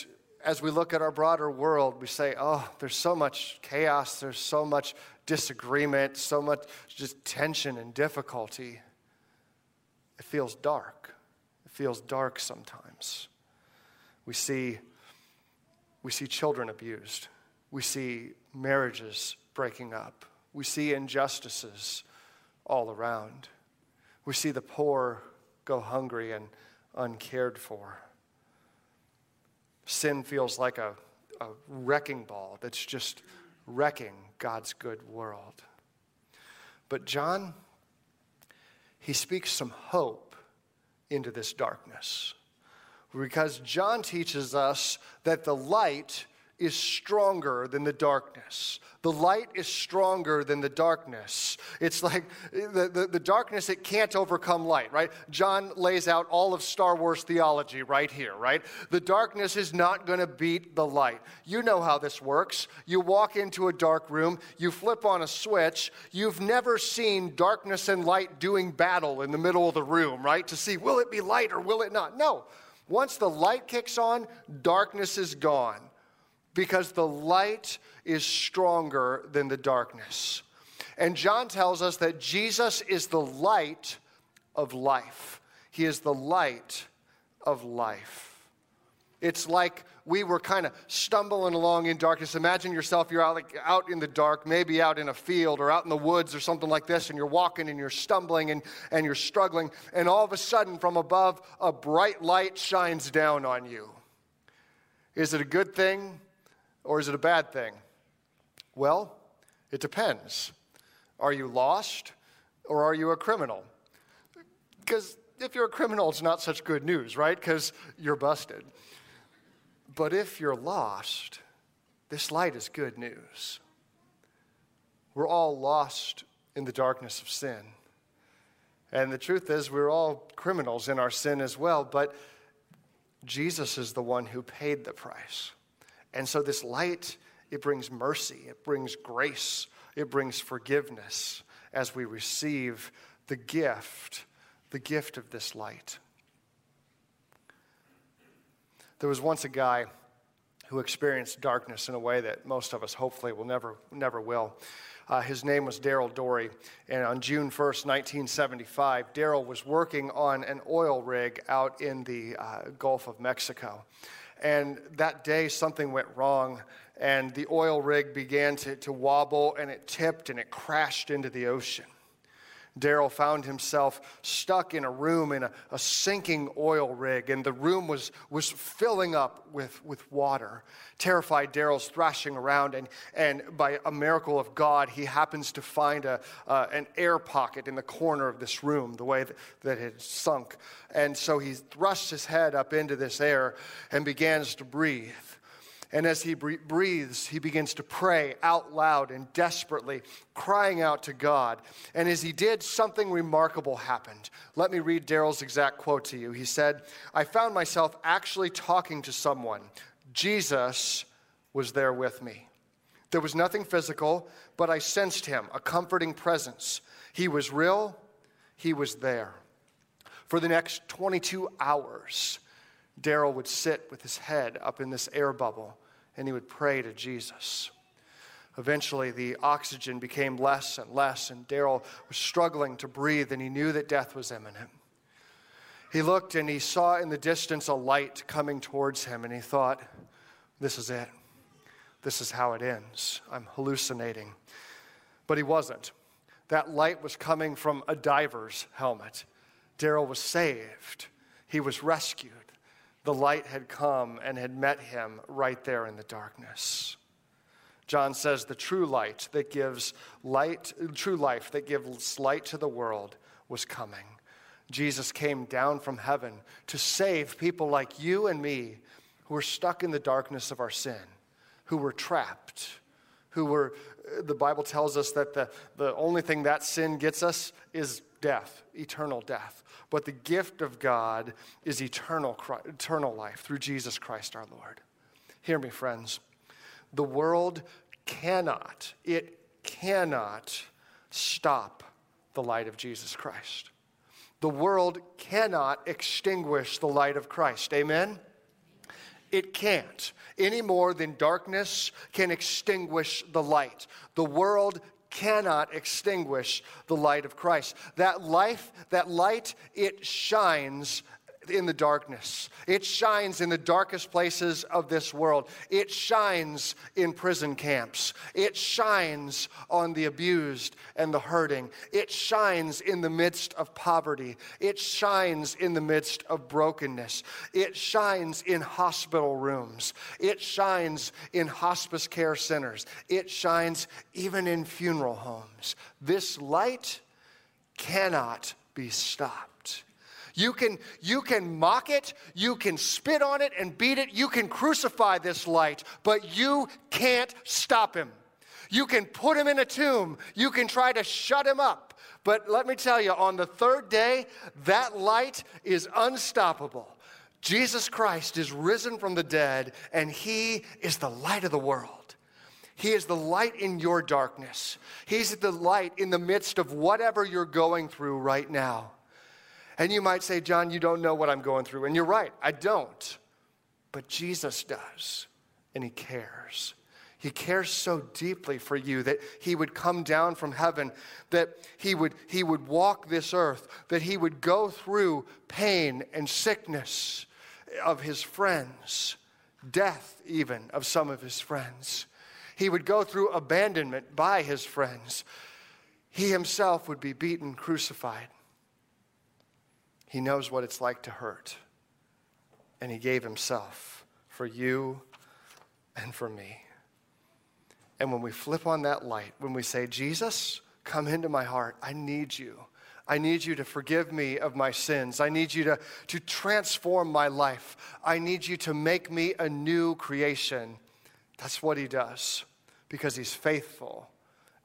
as 0.44 0.60
we 0.60 0.70
look 0.70 0.92
at 0.92 1.00
our 1.00 1.10
broader 1.10 1.50
world, 1.50 2.00
we 2.00 2.06
say, 2.06 2.34
oh, 2.38 2.68
there's 2.78 2.96
so 2.96 3.14
much 3.14 3.58
chaos, 3.62 4.20
there's 4.20 4.38
so 4.38 4.64
much 4.64 4.94
disagreement, 5.24 6.16
so 6.16 6.42
much 6.42 6.64
just 6.88 7.24
tension 7.24 7.78
and 7.78 7.94
difficulty. 7.94 8.80
It 10.18 10.24
feels 10.24 10.54
dark. 10.56 11.14
It 11.64 11.72
feels 11.72 12.00
dark 12.00 12.38
sometimes. 12.38 13.28
We 14.26 14.34
see, 14.34 14.78
we 16.02 16.10
see 16.10 16.26
children 16.26 16.68
abused. 16.68 17.28
We 17.70 17.82
see 17.82 18.32
marriages 18.54 19.36
breaking 19.54 19.94
up. 19.94 20.24
We 20.52 20.64
see 20.64 20.94
injustices 20.94 22.04
all 22.66 22.90
around. 22.90 23.48
We 24.24 24.34
see 24.34 24.50
the 24.50 24.62
poor 24.62 25.22
go 25.64 25.80
hungry 25.80 26.32
and 26.32 26.48
uncared 26.94 27.58
for. 27.58 27.98
Sin 29.86 30.22
feels 30.22 30.58
like 30.58 30.78
a, 30.78 30.94
a 31.40 31.48
wrecking 31.68 32.24
ball 32.24 32.58
that's 32.60 32.84
just 32.84 33.22
wrecking 33.66 34.14
God's 34.38 34.72
good 34.72 35.08
world. 35.08 35.62
But 36.88 37.04
John, 37.04 37.54
he 38.98 39.12
speaks 39.12 39.50
some 39.50 39.70
hope 39.70 40.36
into 41.10 41.30
this 41.30 41.52
darkness. 41.52 42.34
Because 43.14 43.58
John 43.58 44.02
teaches 44.02 44.54
us 44.54 44.98
that 45.24 45.44
the 45.44 45.54
light 45.54 46.26
is 46.62 46.76
stronger 46.76 47.66
than 47.68 47.82
the 47.82 47.92
darkness. 47.92 48.78
The 49.02 49.10
light 49.10 49.48
is 49.54 49.66
stronger 49.66 50.44
than 50.44 50.60
the 50.60 50.68
darkness. 50.68 51.58
It's 51.80 52.04
like 52.04 52.24
the, 52.52 52.88
the, 52.88 53.08
the, 53.08 53.18
darkness, 53.18 53.68
it 53.68 53.82
can't 53.82 54.14
overcome 54.14 54.64
light, 54.64 54.92
right? 54.92 55.10
John 55.28 55.72
lays 55.74 56.06
out 56.06 56.28
all 56.30 56.54
of 56.54 56.62
Star 56.62 56.94
Wars 56.94 57.24
theology 57.24 57.82
right 57.82 58.10
here, 58.10 58.36
right? 58.36 58.62
The 58.90 59.00
darkness 59.00 59.56
is 59.56 59.74
not 59.74 60.06
going 60.06 60.20
to 60.20 60.28
beat 60.28 60.76
the 60.76 60.86
light. 60.86 61.20
You 61.44 61.62
know 61.64 61.80
how 61.80 61.98
this 61.98 62.22
works. 62.22 62.68
You 62.86 63.00
walk 63.00 63.34
into 63.34 63.66
a 63.66 63.72
dark 63.72 64.08
room, 64.08 64.38
you 64.56 64.70
flip 64.70 65.04
on 65.04 65.22
a 65.22 65.26
switch. 65.26 65.90
You've 66.12 66.40
never 66.40 66.78
seen 66.78 67.34
darkness 67.34 67.88
and 67.88 68.04
light 68.04 68.38
doing 68.38 68.70
battle 68.70 69.22
in 69.22 69.32
the 69.32 69.38
middle 69.38 69.66
of 69.66 69.74
the 69.74 69.82
room, 69.82 70.24
right? 70.24 70.46
To 70.46 70.56
see, 70.56 70.76
will 70.76 71.00
it 71.00 71.10
be 71.10 71.20
light 71.20 71.50
or 71.50 71.60
will 71.60 71.82
it 71.82 71.92
not? 71.92 72.16
No. 72.16 72.44
Once 72.92 73.16
the 73.16 73.30
light 73.30 73.66
kicks 73.66 73.96
on, 73.96 74.26
darkness 74.60 75.16
is 75.16 75.34
gone 75.34 75.80
because 76.52 76.92
the 76.92 77.06
light 77.06 77.78
is 78.04 78.22
stronger 78.22 79.24
than 79.32 79.48
the 79.48 79.56
darkness. 79.56 80.42
And 80.98 81.16
John 81.16 81.48
tells 81.48 81.80
us 81.80 81.96
that 81.96 82.20
Jesus 82.20 82.82
is 82.82 83.06
the 83.06 83.22
light 83.22 83.96
of 84.54 84.74
life. 84.74 85.40
He 85.70 85.86
is 85.86 86.00
the 86.00 86.12
light 86.12 86.84
of 87.46 87.64
life. 87.64 88.46
It's 89.22 89.48
like 89.48 89.84
we 90.04 90.24
were 90.24 90.40
kind 90.40 90.66
of 90.66 90.72
stumbling 90.86 91.54
along 91.54 91.86
in 91.86 91.96
darkness. 91.96 92.34
Imagine 92.34 92.72
yourself, 92.72 93.10
you're 93.10 93.22
out, 93.22 93.34
like, 93.34 93.56
out 93.64 93.90
in 93.90 93.98
the 93.98 94.06
dark, 94.06 94.46
maybe 94.46 94.82
out 94.82 94.98
in 94.98 95.08
a 95.08 95.14
field 95.14 95.60
or 95.60 95.70
out 95.70 95.84
in 95.84 95.90
the 95.90 95.96
woods 95.96 96.34
or 96.34 96.40
something 96.40 96.68
like 96.68 96.86
this, 96.86 97.10
and 97.10 97.16
you're 97.16 97.26
walking 97.26 97.68
and 97.68 97.78
you're 97.78 97.90
stumbling 97.90 98.50
and, 98.50 98.62
and 98.90 99.04
you're 99.04 99.14
struggling, 99.14 99.70
and 99.92 100.08
all 100.08 100.24
of 100.24 100.32
a 100.32 100.36
sudden, 100.36 100.78
from 100.78 100.96
above, 100.96 101.40
a 101.60 101.72
bright 101.72 102.22
light 102.22 102.58
shines 102.58 103.10
down 103.10 103.44
on 103.44 103.64
you. 103.64 103.90
Is 105.14 105.34
it 105.34 105.40
a 105.40 105.44
good 105.44 105.74
thing? 105.74 106.20
or 106.84 107.00
is 107.00 107.08
it 107.08 107.14
a 107.14 107.18
bad 107.18 107.52
thing? 107.52 107.72
Well, 108.74 109.16
it 109.70 109.80
depends. 109.80 110.52
Are 111.20 111.32
you 111.32 111.46
lost 111.46 112.12
or 112.64 112.84
are 112.84 112.94
you 112.94 113.10
a 113.10 113.16
criminal? 113.16 113.64
Because 114.80 115.16
if 115.40 115.54
you're 115.54 115.66
a 115.66 115.70
criminal, 115.70 116.10
it's 116.10 116.22
not 116.22 116.40
such 116.40 116.64
good 116.64 116.84
news, 116.84 117.16
right? 117.16 117.38
Because 117.38 117.72
you're 117.98 118.16
busted. 118.16 118.64
But 119.94 120.12
if 120.12 120.40
you're 120.40 120.56
lost, 120.56 121.40
this 122.08 122.30
light 122.30 122.56
is 122.56 122.68
good 122.68 122.98
news. 122.98 123.60
We're 125.14 125.28
all 125.28 125.58
lost 125.58 126.24
in 126.56 126.64
the 126.64 126.72
darkness 126.72 127.20
of 127.20 127.28
sin. 127.28 127.60
And 128.92 129.12
the 129.12 129.18
truth 129.18 129.50
is, 129.50 129.70
we're 129.70 129.90
all 129.90 130.28
criminals 130.36 130.88
in 130.88 130.98
our 130.98 131.10
sin 131.10 131.40
as 131.40 131.58
well, 131.58 131.84
but 131.84 132.14
Jesus 133.24 133.78
is 133.78 133.92
the 133.92 134.02
one 134.02 134.26
who 134.26 134.42
paid 134.42 134.84
the 134.84 134.92
price. 134.92 135.52
And 136.12 136.28
so, 136.28 136.42
this 136.42 136.62
light, 136.62 137.16
it 137.50 137.62
brings 137.62 137.90
mercy, 137.90 138.44
it 138.48 138.64
brings 138.64 138.96
grace, 138.96 139.66
it 139.96 140.10
brings 140.10 140.40
forgiveness 140.40 141.42
as 141.72 141.94
we 141.94 142.04
receive 142.04 142.92
the 143.28 143.36
gift, 143.36 144.26
the 144.70 144.78
gift 144.78 145.16
of 145.16 145.30
this 145.30 145.54
light. 145.54 145.98
There 149.02 149.08
was 149.08 149.20
once 149.20 149.44
a 149.44 149.48
guy 149.48 149.86
who 150.68 150.78
experienced 150.78 151.40
darkness 151.40 151.88
in 151.88 151.96
a 151.96 151.98
way 151.98 152.20
that 152.20 152.46
most 152.46 152.72
of 152.72 152.84
us 152.84 152.94
hopefully 152.94 153.32
will 153.32 153.44
never, 153.44 153.74
never 153.90 154.20
will. 154.20 154.54
Uh, 155.08 155.20
his 155.20 155.44
name 155.44 155.64
was 155.64 155.80
Daryl 155.80 156.14
Dory. 156.14 156.50
And 156.88 157.02
on 157.02 157.20
June 157.20 157.50
1st, 157.50 157.84
1975, 157.84 159.12
Daryl 159.12 159.44
was 159.44 159.66
working 159.66 160.12
on 160.12 160.44
an 160.44 160.60
oil 160.70 161.02
rig 161.02 161.42
out 161.48 161.80
in 161.80 162.04
the 162.04 162.36
uh, 162.36 162.70
Gulf 162.78 163.08
of 163.08 163.18
Mexico. 163.18 163.84
And 164.40 164.80
that 164.98 165.24
day, 165.24 165.48
something 165.48 165.90
went 165.90 166.06
wrong, 166.14 166.62
and 166.96 167.34
the 167.34 167.48
oil 167.50 167.82
rig 167.82 168.14
began 168.14 168.54
to, 168.54 168.76
to 168.76 168.92
wobble, 168.92 169.56
and 169.58 169.68
it 169.68 169.88
tipped 169.88 170.30
and 170.30 170.38
it 170.38 170.52
crashed 170.52 171.10
into 171.10 171.28
the 171.28 171.48
ocean. 171.48 171.86
Daryl 172.78 173.10
found 173.10 173.44
himself 173.44 174.00
stuck 174.22 174.72
in 174.72 174.84
a 174.84 174.90
room 174.90 175.32
in 175.32 175.42
a, 175.42 175.50
a, 175.70 175.78
sinking 175.78 176.48
oil 176.56 176.94
rig, 176.94 177.28
and 177.28 177.44
the 177.44 177.52
room 177.52 177.86
was, 177.86 178.12
was 178.30 178.50
filling 178.50 179.14
up 179.14 179.46
with, 179.52 179.84
with 179.84 180.10
water. 180.10 180.64
Terrified, 180.96 181.52
Daryl's 181.52 181.88
thrashing 181.88 182.36
around, 182.36 182.74
and, 182.74 182.88
and 183.14 183.42
by 183.56 183.78
a 183.84 183.92
miracle 183.92 184.40
of 184.40 184.54
God, 184.54 184.88
he 184.88 185.04
happens 185.04 185.52
to 185.52 185.62
find 185.62 186.06
a, 186.06 186.20
uh, 186.46 186.66
an 186.72 186.86
air 186.96 187.18
pocket 187.18 187.68
in 187.68 187.74
the 187.74 187.82
corner 187.82 188.28
of 188.28 188.40
this 188.40 188.64
room, 188.64 188.94
the 188.94 189.04
way 189.04 189.24
that, 189.24 189.36
that 189.60 189.78
it 189.78 189.82
had 189.82 190.00
sunk. 190.00 190.56
And 190.94 191.16
so 191.16 191.38
he 191.38 191.54
thrusts 191.54 192.10
his 192.10 192.24
head 192.24 192.54
up 192.54 192.72
into 192.72 192.96
this 192.96 193.20
air 193.20 193.54
and 193.90 194.04
begins 194.04 194.54
to 194.56 194.64
breathe. 194.64 195.10
And 195.94 196.06
as 196.06 196.22
he 196.22 196.32
breathes, 196.32 197.26
he 197.26 197.38
begins 197.38 197.74
to 197.74 197.82
pray 197.82 198.36
out 198.42 198.72
loud 198.72 199.10
and 199.10 199.30
desperately, 199.34 200.00
crying 200.32 200.80
out 200.80 201.02
to 201.02 201.12
God. 201.12 201.60
And 201.94 202.08
as 202.08 202.22
he 202.22 202.32
did, 202.32 202.62
something 202.62 203.10
remarkable 203.10 203.76
happened. 203.76 204.30
Let 204.56 204.70
me 204.70 204.78
read 204.78 205.06
Daryl's 205.06 205.42
exact 205.42 205.76
quote 205.76 206.06
to 206.06 206.16
you. 206.16 206.32
He 206.32 206.46
said, 206.46 206.82
I 207.12 207.24
found 207.24 207.52
myself 207.52 207.94
actually 208.02 208.48
talking 208.48 209.02
to 209.02 209.12
someone. 209.12 209.60
Jesus 210.14 211.04
was 211.52 211.72
there 211.72 211.92
with 211.92 212.22
me. 212.22 212.48
There 213.10 213.20
was 213.20 213.34
nothing 213.34 213.64
physical, 213.64 214.28
but 214.56 214.70
I 214.70 214.78
sensed 214.78 215.26
him, 215.26 215.44
a 215.52 215.60
comforting 215.60 216.14
presence. 216.14 216.80
He 217.12 217.28
was 217.28 217.52
real, 217.52 217.94
he 218.56 218.72
was 218.72 218.94
there. 218.94 219.34
For 220.28 220.40
the 220.40 220.48
next 220.48 220.88
22 220.88 221.50
hours, 221.60 222.38
Daryl 222.98 223.34
would 223.34 223.46
sit 223.46 223.88
with 223.90 224.00
his 224.00 224.16
head 224.16 224.58
up 224.62 224.80
in 224.80 224.88
this 224.88 225.10
air 225.12 225.34
bubble 225.34 225.76
and 226.16 226.28
he 226.28 226.32
would 226.32 226.48
pray 226.48 226.82
to 226.82 226.92
Jesus. 226.92 227.70
Eventually, 228.58 229.10
the 229.10 229.36
oxygen 229.42 229.98
became 229.98 230.36
less 230.36 230.76
and 230.78 230.90
less, 230.90 231.30
and 231.30 231.48
Daryl 231.48 231.82
was 232.08 232.16
struggling 232.16 232.76
to 232.78 232.88
breathe, 232.88 233.32
and 233.32 233.40
he 233.40 233.48
knew 233.48 233.72
that 233.72 233.88
death 233.88 234.14
was 234.14 234.30
imminent. 234.30 234.68
He 235.90 236.02
looked 236.02 236.34
and 236.34 236.48
he 236.48 236.58
saw 236.58 236.98
in 236.98 237.08
the 237.08 237.18
distance 237.18 237.68
a 237.68 237.74
light 237.74 238.24
coming 238.26 238.60
towards 238.60 239.04
him, 239.04 239.24
and 239.24 239.32
he 239.32 239.40
thought, 239.40 239.80
This 240.60 240.78
is 240.78 240.90
it. 240.90 241.08
This 242.02 242.20
is 242.20 242.30
how 242.30 242.52
it 242.52 242.62
ends. 242.62 243.20
I'm 243.30 243.46
hallucinating. 243.52 244.34
But 245.26 245.38
he 245.38 245.44
wasn't. 245.44 245.92
That 246.48 246.70
light 246.70 247.02
was 247.02 247.16
coming 247.16 247.54
from 247.54 247.82
a 247.88 247.94
diver's 247.94 248.66
helmet. 248.72 249.24
Daryl 249.78 250.06
was 250.06 250.18
saved, 250.18 251.06
he 251.48 251.60
was 251.60 251.82
rescued 251.82 252.51
the 253.04 253.14
light 253.14 253.46
had 253.46 253.68
come 253.68 254.20
and 254.22 254.38
had 254.38 254.56
met 254.56 254.80
him 254.80 255.20
right 255.28 255.62
there 255.64 255.86
in 255.86 255.96
the 255.96 256.04
darkness. 256.04 256.96
John 257.86 258.14
says 258.14 258.44
the 258.44 258.54
true 258.54 258.86
light 258.86 259.28
that 259.32 259.50
gives 259.50 259.92
light, 260.22 260.72
true 260.94 261.16
life 261.16 261.50
that 261.50 261.66
gives 261.66 262.18
light 262.18 262.44
to 262.46 262.56
the 262.56 262.68
world 262.68 263.16
was 263.48 263.64
coming. 263.64 264.04
Jesus 264.70 265.12
came 265.12 265.44
down 265.44 265.80
from 265.80 265.98
heaven 265.98 266.32
to 266.68 266.78
save 266.78 267.36
people 267.36 267.68
like 267.68 268.02
you 268.02 268.28
and 268.28 268.40
me 268.40 268.78
who 269.24 269.34
were 269.34 269.42
stuck 269.42 269.82
in 269.82 269.90
the 269.90 269.98
darkness 269.98 270.50
of 270.50 270.60
our 270.60 270.70
sin, 270.70 271.02
who 271.66 271.76
were 271.76 271.92
trapped, 271.92 272.80
who 273.30 273.44
were, 273.44 273.74
the 274.22 274.34
Bible 274.34 274.62
tells 274.62 274.96
us 274.96 275.12
that 275.12 275.34
the, 275.34 275.50
the 275.76 275.94
only 275.96 276.22
thing 276.22 276.44
that 276.44 276.62
sin 276.62 276.98
gets 276.98 277.22
us 277.22 277.52
is 277.72 278.02
death, 278.22 278.62
eternal 278.72 279.20
death. 279.20 279.62
But 279.90 280.06
the 280.06 280.12
gift 280.12 280.62
of 280.62 280.78
God 280.78 281.34
is 281.64 281.82
eternal, 281.82 282.38
eternal 282.64 283.14
life 283.14 283.40
through 283.40 283.58
Jesus 283.58 283.98
Christ 283.98 284.34
our 284.34 284.46
Lord. 284.50 284.80
Hear 285.42 285.58
me, 285.58 285.68
friends. 285.68 286.20
The 286.94 287.02
world 287.02 287.60
cannot, 288.06 288.94
it 289.04 289.38
cannot 289.62 290.64
stop 291.10 291.82
the 292.32 292.42
light 292.42 292.68
of 292.68 292.78
Jesus 292.78 293.14
Christ. 293.14 293.70
The 294.40 294.48
world 294.48 294.98
cannot 295.18 295.80
extinguish 295.86 296.78
the 296.78 296.88
light 296.88 297.16
of 297.16 297.28
Christ. 297.28 297.72
Amen? 297.74 298.18
It 299.30 299.54
can't, 299.54 300.12
any 300.36 300.60
more 300.60 300.92
than 300.94 301.14
darkness 301.16 301.92
can 302.12 302.30
extinguish 302.30 303.24
the 303.32 303.42
light. 303.42 303.86
The 304.14 304.24
world 304.24 304.80
cannot 305.12 305.74
extinguish 305.74 306.62
the 306.88 306.96
light 306.96 307.24
of 307.24 307.36
Christ. 307.36 307.76
That 307.96 308.22
life, 308.22 308.72
that 308.90 309.08
light, 309.08 309.54
it 309.74 310.04
shines 310.04 311.02
in 311.50 311.66
the 311.66 311.72
darkness. 311.72 312.48
It 312.66 312.84
shines 312.84 313.40
in 313.40 313.48
the 313.48 313.58
darkest 313.58 314.10
places 314.10 314.64
of 314.64 314.88
this 314.88 315.12
world. 315.12 315.48
It 315.70 315.90
shines 315.90 316.74
in 316.96 317.12
prison 317.12 317.54
camps. 317.54 318.14
It 318.34 318.56
shines 318.56 319.48
on 319.70 319.92
the 319.92 320.06
abused 320.06 320.76
and 320.96 321.12
the 321.12 321.20
hurting. 321.20 321.70
It 321.92 322.10
shines 322.10 322.80
in 322.80 323.00
the 323.00 323.10
midst 323.10 323.54
of 323.54 323.74
poverty. 323.74 324.36
It 324.60 324.78
shines 324.78 325.54
in 325.56 325.74
the 325.74 325.80
midst 325.80 326.22
of 326.24 326.48
brokenness. 326.48 327.22
It 327.52 327.76
shines 327.76 328.42
in 328.42 328.60
hospital 328.60 329.36
rooms. 329.36 329.94
It 330.20 330.40
shines 330.40 331.12
in 331.32 331.46
hospice 331.46 332.06
care 332.06 332.36
centers. 332.36 332.86
It 333.08 333.30
shines 333.30 333.88
even 334.14 334.46
in 334.46 334.64
funeral 334.64 335.14
homes. 335.14 335.76
This 336.00 336.40
light 336.40 337.00
cannot 337.76 338.54
be 338.74 338.90
stopped. 338.90 339.84
You 340.34 340.52
can, 340.52 340.78
you 341.00 341.20
can 341.22 341.58
mock 341.58 341.90
it, 341.90 342.14
you 342.34 342.56
can 342.56 342.76
spit 342.76 343.22
on 343.22 343.42
it 343.42 343.52
and 343.58 343.76
beat 343.76 343.98
it, 343.98 344.12
you 344.12 344.28
can 344.28 344.48
crucify 344.48 345.18
this 345.18 345.46
light, 345.46 345.84
but 346.02 346.36
you 346.36 346.68
can't 346.90 347.34
stop 347.44 347.94
him. 347.94 348.10
You 348.70 348.86
can 348.86 349.04
put 349.04 349.36
him 349.36 349.48
in 349.48 349.58
a 349.58 349.64
tomb, 349.64 350.16
you 350.34 350.50
can 350.50 350.66
try 350.66 350.92
to 350.92 351.04
shut 351.04 351.46
him 351.46 351.60
up. 351.60 351.94
But 352.24 352.48
let 352.48 352.66
me 352.66 352.74
tell 352.74 353.00
you, 353.00 353.12
on 353.12 353.36
the 353.36 353.46
third 353.46 353.88
day, 353.88 354.26
that 354.64 354.96
light 354.96 355.44
is 355.64 355.88
unstoppable. 355.94 356.88
Jesus 357.40 357.88
Christ 357.88 358.38
is 358.38 358.52
risen 358.52 358.98
from 358.98 359.14
the 359.14 359.24
dead, 359.24 359.72
and 359.92 360.10
he 360.10 360.64
is 360.80 360.98
the 360.98 361.10
light 361.10 361.44
of 361.44 361.50
the 361.50 361.58
world. 361.58 362.14
He 362.76 362.92
is 362.92 363.04
the 363.04 363.16
light 363.16 363.56
in 363.56 363.80
your 363.80 364.00
darkness. 364.00 364.78
He's 365.06 365.36
the 365.36 365.50
light 365.50 365.92
in 365.98 366.10
the 366.10 366.18
midst 366.18 366.58
of 366.58 366.72
whatever 366.72 367.24
you're 367.24 367.44
going 367.44 367.88
through 367.88 368.18
right 368.18 368.48
now. 368.48 368.91
And 369.78 369.92
you 369.92 370.02
might 370.02 370.22
say, 370.22 370.40
John, 370.40 370.70
you 370.70 370.78
don't 370.78 371.02
know 371.02 371.14
what 371.14 371.30
I'm 371.30 371.42
going 371.42 371.64
through. 371.64 371.86
And 371.86 371.96
you're 371.96 372.04
right, 372.04 372.32
I 372.42 372.52
don't. 372.52 373.18
But 373.90 374.08
Jesus 374.08 374.64
does, 374.64 375.26
and 375.74 375.84
He 375.84 375.90
cares. 375.90 376.74
He 377.18 377.30
cares 377.30 377.70
so 377.70 378.00
deeply 378.14 378.58
for 378.58 378.74
you 378.74 379.02
that 379.04 379.18
He 379.40 379.54
would 379.54 379.74
come 379.74 380.02
down 380.02 380.34
from 380.34 380.52
heaven, 380.52 380.90
that 381.30 381.50
He 381.76 381.94
would, 381.94 382.14
he 382.26 382.42
would 382.42 382.66
walk 382.66 383.08
this 383.08 383.32
earth, 383.32 383.68
that 383.88 384.02
He 384.02 384.16
would 384.16 384.40
go 384.40 384.68
through 384.68 385.26
pain 385.46 386.02
and 386.12 386.28
sickness 386.28 387.26
of 387.84 388.00
His 388.00 388.22
friends, 388.22 389.16
death 389.70 390.20
even 390.26 390.70
of 390.72 390.84
some 390.84 391.10
of 391.10 391.20
His 391.20 391.38
friends. 391.38 392.06
He 392.56 392.68
would 392.68 392.84
go 392.84 393.04
through 393.04 393.28
abandonment 393.28 394.16
by 394.16 394.42
His 394.42 394.64
friends. 394.64 395.24
He 396.10 396.28
Himself 396.30 396.88
would 396.88 397.00
be 397.00 397.12
beaten, 397.12 397.54
crucified. 397.54 398.28
He 400.12 400.20
knows 400.20 400.50
what 400.50 400.62
it's 400.62 400.78
like 400.78 401.00
to 401.04 401.10
hurt. 401.10 401.56
And 402.82 402.92
He 402.92 402.98
gave 402.98 403.22
Himself 403.22 404.04
for 404.28 404.44
you 404.44 405.00
and 405.96 406.14
for 406.14 406.28
me. 406.28 406.58
And 407.98 408.12
when 408.12 408.20
we 408.20 408.30
flip 408.30 408.66
on 408.66 408.82
that 408.82 409.06
light, 409.06 409.32
when 409.38 409.54
we 409.54 409.62
say, 409.62 409.86
Jesus, 409.86 410.60
come 410.84 411.08
into 411.08 411.30
my 411.30 411.44
heart, 411.44 411.76
I 411.82 411.94
need 411.94 412.38
you. 412.38 412.60
I 413.08 413.16
need 413.16 413.42
you 413.42 413.54
to 413.54 413.64
forgive 413.64 414.12
me 414.12 414.38
of 414.38 414.54
my 414.54 414.70
sins. 414.70 415.18
I 415.18 415.30
need 415.30 415.54
you 415.54 415.64
to, 415.64 415.78
to 416.08 416.20
transform 416.20 417.10
my 417.10 417.28
life. 417.28 417.78
I 418.04 418.18
need 418.18 418.46
you 418.46 418.58
to 418.58 418.74
make 418.74 419.10
me 419.10 419.32
a 419.38 419.48
new 419.48 419.94
creation. 419.94 420.76
That's 421.38 421.62
what 421.62 421.78
he 421.78 421.88
does 421.88 422.44
because 422.90 423.16
he's 423.16 423.32
faithful 423.32 424.10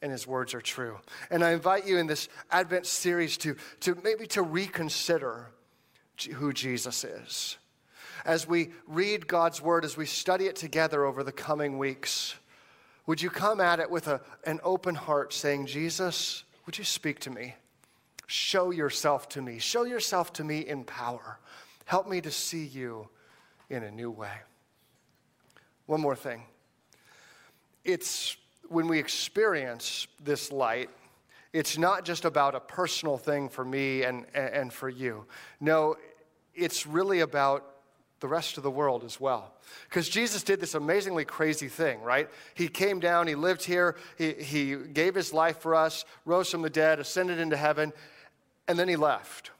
and 0.01 0.11
his 0.11 0.27
words 0.27 0.53
are 0.53 0.61
true. 0.61 0.97
And 1.29 1.43
I 1.43 1.51
invite 1.51 1.87
you 1.87 1.97
in 1.97 2.07
this 2.07 2.29
Advent 2.51 2.85
series 2.85 3.37
to, 3.37 3.55
to 3.81 3.95
maybe 4.03 4.27
to 4.27 4.41
reconsider 4.41 5.47
who 6.33 6.53
Jesus 6.53 7.03
is. 7.03 7.57
As 8.25 8.47
we 8.47 8.71
read 8.87 9.27
God's 9.27 9.61
word, 9.61 9.85
as 9.85 9.95
we 9.95 10.05
study 10.05 10.45
it 10.45 10.55
together 10.55 11.05
over 11.05 11.23
the 11.23 11.31
coming 11.31 11.77
weeks, 11.77 12.35
would 13.05 13.21
you 13.21 13.29
come 13.29 13.61
at 13.61 13.79
it 13.79 13.89
with 13.89 14.07
a, 14.07 14.21
an 14.45 14.59
open 14.63 14.95
heart 14.95 15.33
saying, 15.33 15.67
Jesus, 15.67 16.43
would 16.65 16.77
you 16.77 16.83
speak 16.83 17.19
to 17.21 17.29
me? 17.29 17.55
Show 18.27 18.71
yourself 18.71 19.29
to 19.29 19.41
me. 19.41 19.59
Show 19.59 19.85
yourself 19.85 20.33
to 20.33 20.43
me 20.43 20.59
in 20.59 20.83
power. 20.83 21.39
Help 21.85 22.09
me 22.09 22.19
to 22.21 22.31
see 22.31 22.65
you 22.65 23.07
in 23.69 23.83
a 23.83 23.91
new 23.91 24.11
way. 24.11 24.33
One 25.85 26.01
more 26.01 26.15
thing. 26.15 26.43
It's 27.85 28.35
when 28.69 28.87
we 28.87 28.99
experience 28.99 30.07
this 30.23 30.51
light, 30.51 30.89
it's 31.53 31.77
not 31.77 32.05
just 32.05 32.25
about 32.25 32.55
a 32.55 32.59
personal 32.59 33.17
thing 33.17 33.49
for 33.49 33.63
me 33.63 34.03
and, 34.03 34.25
and 34.35 34.71
for 34.71 34.89
you. 34.89 35.25
No, 35.59 35.95
it's 36.53 36.85
really 36.85 37.21
about 37.21 37.65
the 38.19 38.27
rest 38.27 38.57
of 38.57 38.63
the 38.63 38.71
world 38.71 39.03
as 39.03 39.19
well. 39.19 39.53
Because 39.89 40.09
Jesus 40.09 40.43
did 40.43 40.59
this 40.59 40.73
amazingly 40.73 41.23
crazy 41.23 41.67
thing, 41.67 42.01
right? 42.01 42.29
He 42.55 42.67
came 42.67 42.99
down, 42.99 43.27
he 43.27 43.35
lived 43.35 43.63
here, 43.63 43.95
he, 44.17 44.33
he 44.33 44.75
gave 44.75 45.13
his 45.13 45.33
life 45.33 45.59
for 45.59 45.75
us, 45.75 46.03
rose 46.25 46.49
from 46.49 46.63
the 46.63 46.69
dead, 46.69 46.99
ascended 46.99 47.39
into 47.39 47.57
heaven, 47.57 47.93
and 48.67 48.77
then 48.77 48.87
he 48.87 48.95
left. 48.95 49.51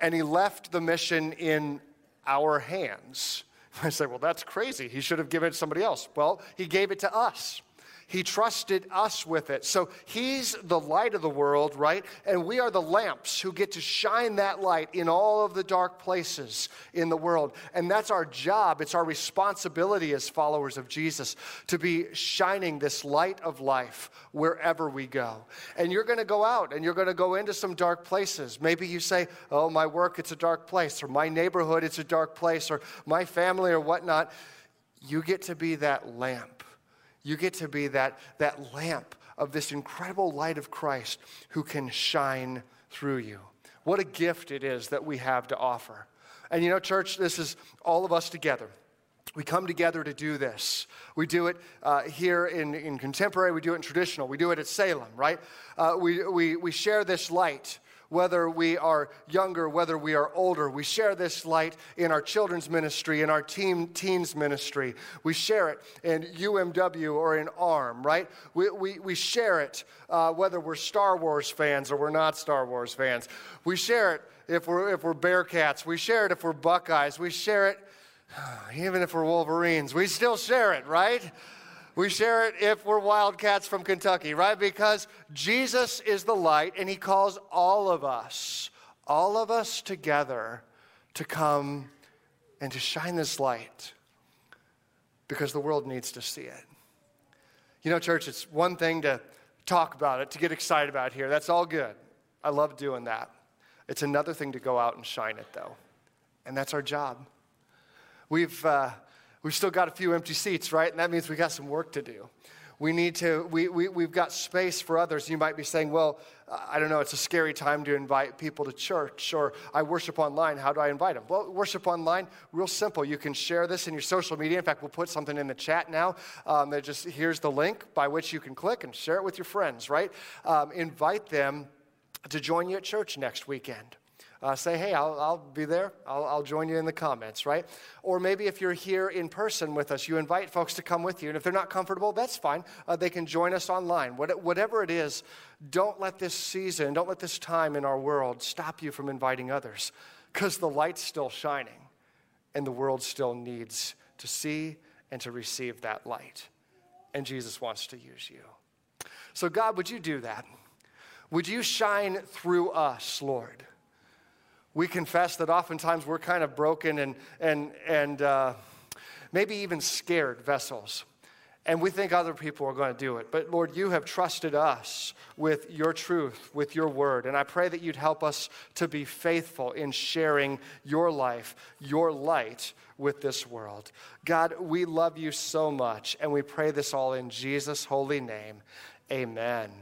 And 0.00 0.14
he 0.14 0.22
left 0.22 0.72
the 0.72 0.80
mission 0.80 1.32
in 1.32 1.80
our 2.26 2.58
hands. 2.58 3.44
I 3.82 3.90
say, 3.90 4.06
well, 4.06 4.18
that's 4.18 4.42
crazy. 4.42 4.88
He 4.88 5.00
should 5.00 5.18
have 5.18 5.28
given 5.28 5.48
it 5.48 5.52
to 5.52 5.56
somebody 5.56 5.82
else. 5.82 6.08
Well, 6.14 6.40
he 6.56 6.66
gave 6.66 6.90
it 6.90 6.98
to 7.00 7.14
us. 7.14 7.62
He 8.12 8.22
trusted 8.22 8.86
us 8.90 9.26
with 9.26 9.48
it. 9.48 9.64
So 9.64 9.88
He's 10.04 10.54
the 10.64 10.78
light 10.78 11.14
of 11.14 11.22
the 11.22 11.30
world, 11.30 11.74
right? 11.74 12.04
And 12.26 12.44
we 12.44 12.60
are 12.60 12.70
the 12.70 12.82
lamps 12.82 13.40
who 13.40 13.54
get 13.54 13.72
to 13.72 13.80
shine 13.80 14.36
that 14.36 14.60
light 14.60 14.90
in 14.92 15.08
all 15.08 15.46
of 15.46 15.54
the 15.54 15.64
dark 15.64 15.98
places 15.98 16.68
in 16.92 17.08
the 17.08 17.16
world. 17.16 17.52
And 17.72 17.90
that's 17.90 18.10
our 18.10 18.26
job. 18.26 18.82
It's 18.82 18.94
our 18.94 19.02
responsibility 19.02 20.12
as 20.12 20.28
followers 20.28 20.76
of 20.76 20.88
Jesus 20.88 21.36
to 21.68 21.78
be 21.78 22.12
shining 22.12 22.78
this 22.78 23.02
light 23.02 23.40
of 23.40 23.60
life 23.62 24.10
wherever 24.32 24.90
we 24.90 25.06
go. 25.06 25.46
And 25.78 25.90
you're 25.90 26.04
going 26.04 26.18
to 26.18 26.26
go 26.26 26.44
out 26.44 26.74
and 26.74 26.84
you're 26.84 26.92
going 26.92 27.06
to 27.06 27.14
go 27.14 27.36
into 27.36 27.54
some 27.54 27.74
dark 27.74 28.04
places. 28.04 28.60
Maybe 28.60 28.86
you 28.86 29.00
say, 29.00 29.26
Oh, 29.50 29.70
my 29.70 29.86
work, 29.86 30.18
it's 30.18 30.32
a 30.32 30.36
dark 30.36 30.66
place, 30.66 31.02
or 31.02 31.08
my 31.08 31.30
neighborhood, 31.30 31.82
it's 31.82 31.98
a 31.98 32.04
dark 32.04 32.34
place, 32.34 32.70
or 32.70 32.82
my 33.06 33.24
family, 33.24 33.70
or 33.70 33.80
whatnot. 33.80 34.32
You 35.00 35.22
get 35.22 35.40
to 35.42 35.54
be 35.54 35.76
that 35.76 36.18
lamp 36.18 36.61
you 37.22 37.36
get 37.36 37.54
to 37.54 37.68
be 37.68 37.88
that, 37.88 38.18
that 38.38 38.72
lamp 38.74 39.14
of 39.38 39.52
this 39.52 39.72
incredible 39.72 40.30
light 40.30 40.58
of 40.58 40.70
Christ 40.70 41.18
who 41.50 41.62
can 41.62 41.88
shine 41.88 42.62
through 42.90 43.18
you. 43.18 43.40
What 43.84 44.00
a 44.00 44.04
gift 44.04 44.50
it 44.50 44.62
is 44.62 44.88
that 44.88 45.04
we 45.04 45.18
have 45.18 45.48
to 45.48 45.56
offer. 45.56 46.06
And 46.50 46.62
you 46.62 46.70
know, 46.70 46.78
church, 46.78 47.16
this 47.16 47.38
is 47.38 47.56
all 47.84 48.04
of 48.04 48.12
us 48.12 48.28
together. 48.28 48.68
We 49.34 49.44
come 49.44 49.66
together 49.66 50.04
to 50.04 50.12
do 50.12 50.36
this. 50.36 50.86
We 51.16 51.26
do 51.26 51.46
it 51.46 51.56
uh, 51.82 52.02
here 52.02 52.46
in, 52.46 52.74
in 52.74 52.98
contemporary, 52.98 53.52
we 53.52 53.62
do 53.62 53.72
it 53.72 53.76
in 53.76 53.82
traditional, 53.82 54.28
we 54.28 54.36
do 54.36 54.50
it 54.50 54.58
at 54.58 54.66
Salem, 54.66 55.08
right? 55.16 55.40
Uh, 55.78 55.94
we, 55.98 56.26
we, 56.26 56.56
we 56.56 56.70
share 56.70 57.02
this 57.04 57.30
light 57.30 57.78
whether 58.12 58.50
we 58.50 58.76
are 58.76 59.08
younger, 59.30 59.68
whether 59.68 59.96
we 59.96 60.14
are 60.14 60.30
older. 60.34 60.68
We 60.70 60.84
share 60.84 61.14
this 61.14 61.46
light 61.46 61.76
in 61.96 62.12
our 62.12 62.20
children's 62.20 62.68
ministry, 62.68 63.22
in 63.22 63.30
our 63.30 63.42
teen, 63.42 63.88
teens 63.88 64.36
ministry. 64.36 64.94
We 65.24 65.32
share 65.32 65.70
it 65.70 65.80
in 66.04 66.22
UMW 66.22 67.14
or 67.14 67.38
in 67.38 67.48
ARM, 67.58 68.02
right? 68.02 68.28
We, 68.54 68.70
we, 68.70 68.98
we 68.98 69.14
share 69.14 69.60
it 69.60 69.84
uh, 70.10 70.32
whether 70.32 70.60
we're 70.60 70.74
Star 70.74 71.16
Wars 71.16 71.50
fans 71.50 71.90
or 71.90 71.96
we're 71.96 72.10
not 72.10 72.36
Star 72.36 72.66
Wars 72.66 72.92
fans. 72.92 73.28
We 73.64 73.76
share 73.76 74.14
it 74.16 74.22
if 74.46 74.66
we're, 74.66 74.92
if 74.92 75.02
we're 75.02 75.14
Bearcats. 75.14 75.86
We 75.86 75.96
share 75.96 76.26
it 76.26 76.32
if 76.32 76.44
we're 76.44 76.52
Buckeyes. 76.52 77.18
We 77.18 77.30
share 77.30 77.70
it 77.70 77.78
even 78.76 79.00
if 79.02 79.14
we're 79.14 79.24
Wolverines. 79.24 79.94
We 79.94 80.06
still 80.06 80.36
share 80.36 80.74
it, 80.74 80.86
right? 80.86 81.22
We 81.94 82.08
share 82.08 82.48
it 82.48 82.54
if 82.60 82.86
we're 82.86 82.98
Wildcats 82.98 83.66
from 83.66 83.82
Kentucky, 83.82 84.32
right? 84.32 84.58
Because 84.58 85.08
Jesus 85.32 86.00
is 86.00 86.24
the 86.24 86.34
light 86.34 86.74
and 86.78 86.88
he 86.88 86.96
calls 86.96 87.38
all 87.50 87.90
of 87.90 88.02
us, 88.02 88.70
all 89.06 89.36
of 89.36 89.50
us 89.50 89.82
together 89.82 90.62
to 91.14 91.24
come 91.24 91.90
and 92.60 92.72
to 92.72 92.78
shine 92.78 93.16
this 93.16 93.38
light 93.38 93.92
because 95.28 95.52
the 95.52 95.60
world 95.60 95.86
needs 95.86 96.12
to 96.12 96.22
see 96.22 96.42
it. 96.42 96.64
You 97.82 97.90
know, 97.90 97.98
church, 97.98 98.28
it's 98.28 98.50
one 98.50 98.76
thing 98.76 99.02
to 99.02 99.20
talk 99.66 99.94
about 99.94 100.20
it, 100.20 100.30
to 100.30 100.38
get 100.38 100.52
excited 100.52 100.88
about 100.88 101.12
it 101.12 101.14
here. 101.14 101.28
That's 101.28 101.48
all 101.48 101.66
good. 101.66 101.94
I 102.42 102.50
love 102.50 102.76
doing 102.76 103.04
that. 103.04 103.30
It's 103.88 104.02
another 104.02 104.32
thing 104.32 104.52
to 104.52 104.60
go 104.60 104.78
out 104.78 104.96
and 104.96 105.04
shine 105.04 105.36
it, 105.36 105.46
though. 105.52 105.76
And 106.46 106.56
that's 106.56 106.72
our 106.72 106.82
job. 106.82 107.26
We've, 108.28 108.64
uh, 108.64 108.90
we've 109.42 109.54
still 109.54 109.70
got 109.70 109.88
a 109.88 109.90
few 109.90 110.14
empty 110.14 110.34
seats, 110.34 110.72
right? 110.72 110.90
And 110.90 110.98
that 110.98 111.10
means 111.10 111.28
we 111.28 111.36
got 111.36 111.52
some 111.52 111.68
work 111.68 111.92
to 111.92 112.02
do. 112.02 112.28
We 112.78 112.92
need 112.92 113.14
to, 113.16 113.46
we, 113.52 113.68
we, 113.68 113.88
we've 113.88 114.10
got 114.10 114.32
space 114.32 114.80
for 114.80 114.98
others. 114.98 115.28
You 115.28 115.38
might 115.38 115.56
be 115.56 115.62
saying, 115.62 115.92
well, 115.92 116.18
I 116.68 116.80
don't 116.80 116.88
know, 116.88 116.98
it's 116.98 117.12
a 117.12 117.16
scary 117.16 117.54
time 117.54 117.84
to 117.84 117.94
invite 117.94 118.38
people 118.38 118.64
to 118.64 118.72
church, 118.72 119.32
or 119.32 119.52
I 119.72 119.82
worship 119.82 120.18
online. 120.18 120.56
How 120.56 120.72
do 120.72 120.80
I 120.80 120.90
invite 120.90 121.14
them? 121.14 121.22
Well, 121.28 121.52
worship 121.52 121.86
online, 121.86 122.26
real 122.50 122.66
simple. 122.66 123.04
You 123.04 123.18
can 123.18 123.34
share 123.34 123.68
this 123.68 123.86
in 123.86 123.94
your 123.94 124.02
social 124.02 124.36
media. 124.36 124.58
In 124.58 124.64
fact, 124.64 124.82
we'll 124.82 124.88
put 124.88 125.08
something 125.08 125.38
in 125.38 125.46
the 125.46 125.54
chat 125.54 125.92
now. 125.92 126.16
Um, 126.44 126.70
that 126.70 126.82
just 126.82 127.04
here's 127.04 127.38
the 127.38 127.52
link 127.52 127.86
by 127.94 128.08
which 128.08 128.32
you 128.32 128.40
can 128.40 128.56
click 128.56 128.82
and 128.82 128.92
share 128.92 129.16
it 129.16 129.24
with 129.24 129.38
your 129.38 129.44
friends, 129.44 129.88
right? 129.88 130.10
Um, 130.44 130.72
invite 130.72 131.26
them 131.26 131.68
to 132.30 132.40
join 132.40 132.68
you 132.68 132.78
at 132.78 132.82
church 132.82 133.16
next 133.16 133.46
weekend 133.46 133.96
uh, 134.42 134.56
say, 134.56 134.76
hey, 134.76 134.92
I'll, 134.92 135.18
I'll 135.20 135.38
be 135.38 135.64
there. 135.64 135.92
I'll, 136.06 136.24
I'll, 136.24 136.42
join 136.42 136.68
you 136.68 136.76
in 136.76 136.84
the 136.84 136.92
comments, 136.92 137.46
right? 137.46 137.64
Or 138.02 138.18
maybe 138.18 138.46
if 138.46 138.60
you're 138.60 138.72
here 138.72 139.08
in 139.08 139.28
person 139.28 139.74
with 139.74 139.92
us, 139.92 140.08
you 140.08 140.18
invite 140.18 140.50
folks 140.50 140.74
to 140.74 140.82
come 140.82 141.04
with 141.04 141.22
you. 141.22 141.28
And 141.28 141.36
if 141.36 141.44
they're 141.44 141.52
not 141.52 141.70
comfortable, 141.70 142.12
that's 142.12 142.36
fine. 142.36 142.64
Uh, 142.88 142.96
they 142.96 143.08
can 143.08 143.24
join 143.24 143.54
us 143.54 143.70
online. 143.70 144.16
What, 144.16 144.42
whatever 144.42 144.82
it 144.82 144.90
is, 144.90 145.22
don't 145.70 146.00
let 146.00 146.18
this 146.18 146.34
season, 146.34 146.92
don't 146.92 147.08
let 147.08 147.20
this 147.20 147.38
time 147.38 147.76
in 147.76 147.84
our 147.84 147.98
world 147.98 148.42
stop 148.42 148.82
you 148.82 148.90
from 148.90 149.08
inviting 149.08 149.52
others 149.52 149.92
because 150.32 150.58
the 150.58 150.68
light's 150.68 151.02
still 151.02 151.30
shining 151.30 151.88
and 152.54 152.66
the 152.66 152.72
world 152.72 153.02
still 153.02 153.34
needs 153.34 153.94
to 154.18 154.26
see 154.26 154.76
and 155.12 155.20
to 155.20 155.30
receive 155.30 155.82
that 155.82 156.04
light. 156.04 156.48
And 157.14 157.24
Jesus 157.24 157.60
wants 157.60 157.86
to 157.88 157.96
use 157.96 158.28
you. 158.28 158.40
So, 159.34 159.48
God, 159.48 159.76
would 159.76 159.88
you 159.88 160.00
do 160.00 160.20
that? 160.20 160.44
Would 161.30 161.46
you 161.46 161.62
shine 161.62 162.18
through 162.26 162.70
us, 162.70 163.22
Lord? 163.22 163.64
We 164.74 164.88
confess 164.88 165.36
that 165.36 165.50
oftentimes 165.50 166.06
we're 166.06 166.18
kind 166.18 166.42
of 166.42 166.56
broken 166.56 166.98
and, 166.98 167.14
and, 167.40 167.72
and 167.86 168.22
uh, 168.22 168.54
maybe 169.32 169.56
even 169.56 169.80
scared 169.80 170.40
vessels. 170.40 171.04
And 171.64 171.80
we 171.80 171.90
think 171.90 172.12
other 172.12 172.34
people 172.34 172.66
are 172.66 172.72
going 172.72 172.92
to 172.92 172.98
do 172.98 173.18
it. 173.18 173.30
But 173.30 173.50
Lord, 173.50 173.76
you 173.76 173.90
have 173.90 174.04
trusted 174.04 174.54
us 174.54 175.14
with 175.36 175.70
your 175.70 175.92
truth, 175.92 176.50
with 176.52 176.74
your 176.74 176.88
word. 176.88 177.24
And 177.24 177.36
I 177.36 177.44
pray 177.44 177.68
that 177.68 177.82
you'd 177.82 177.94
help 177.94 178.24
us 178.24 178.48
to 178.76 178.88
be 178.88 179.04
faithful 179.04 179.70
in 179.72 179.92
sharing 179.92 180.58
your 180.84 181.12
life, 181.12 181.54
your 181.78 182.10
light 182.10 182.72
with 182.98 183.20
this 183.20 183.46
world. 183.46 183.92
God, 184.24 184.54
we 184.58 184.84
love 184.84 185.16
you 185.18 185.30
so 185.30 185.70
much. 185.70 186.16
And 186.20 186.32
we 186.32 186.42
pray 186.42 186.72
this 186.72 186.92
all 186.92 187.12
in 187.12 187.30
Jesus' 187.30 187.84
holy 187.84 188.20
name. 188.20 188.62
Amen. 189.10 189.72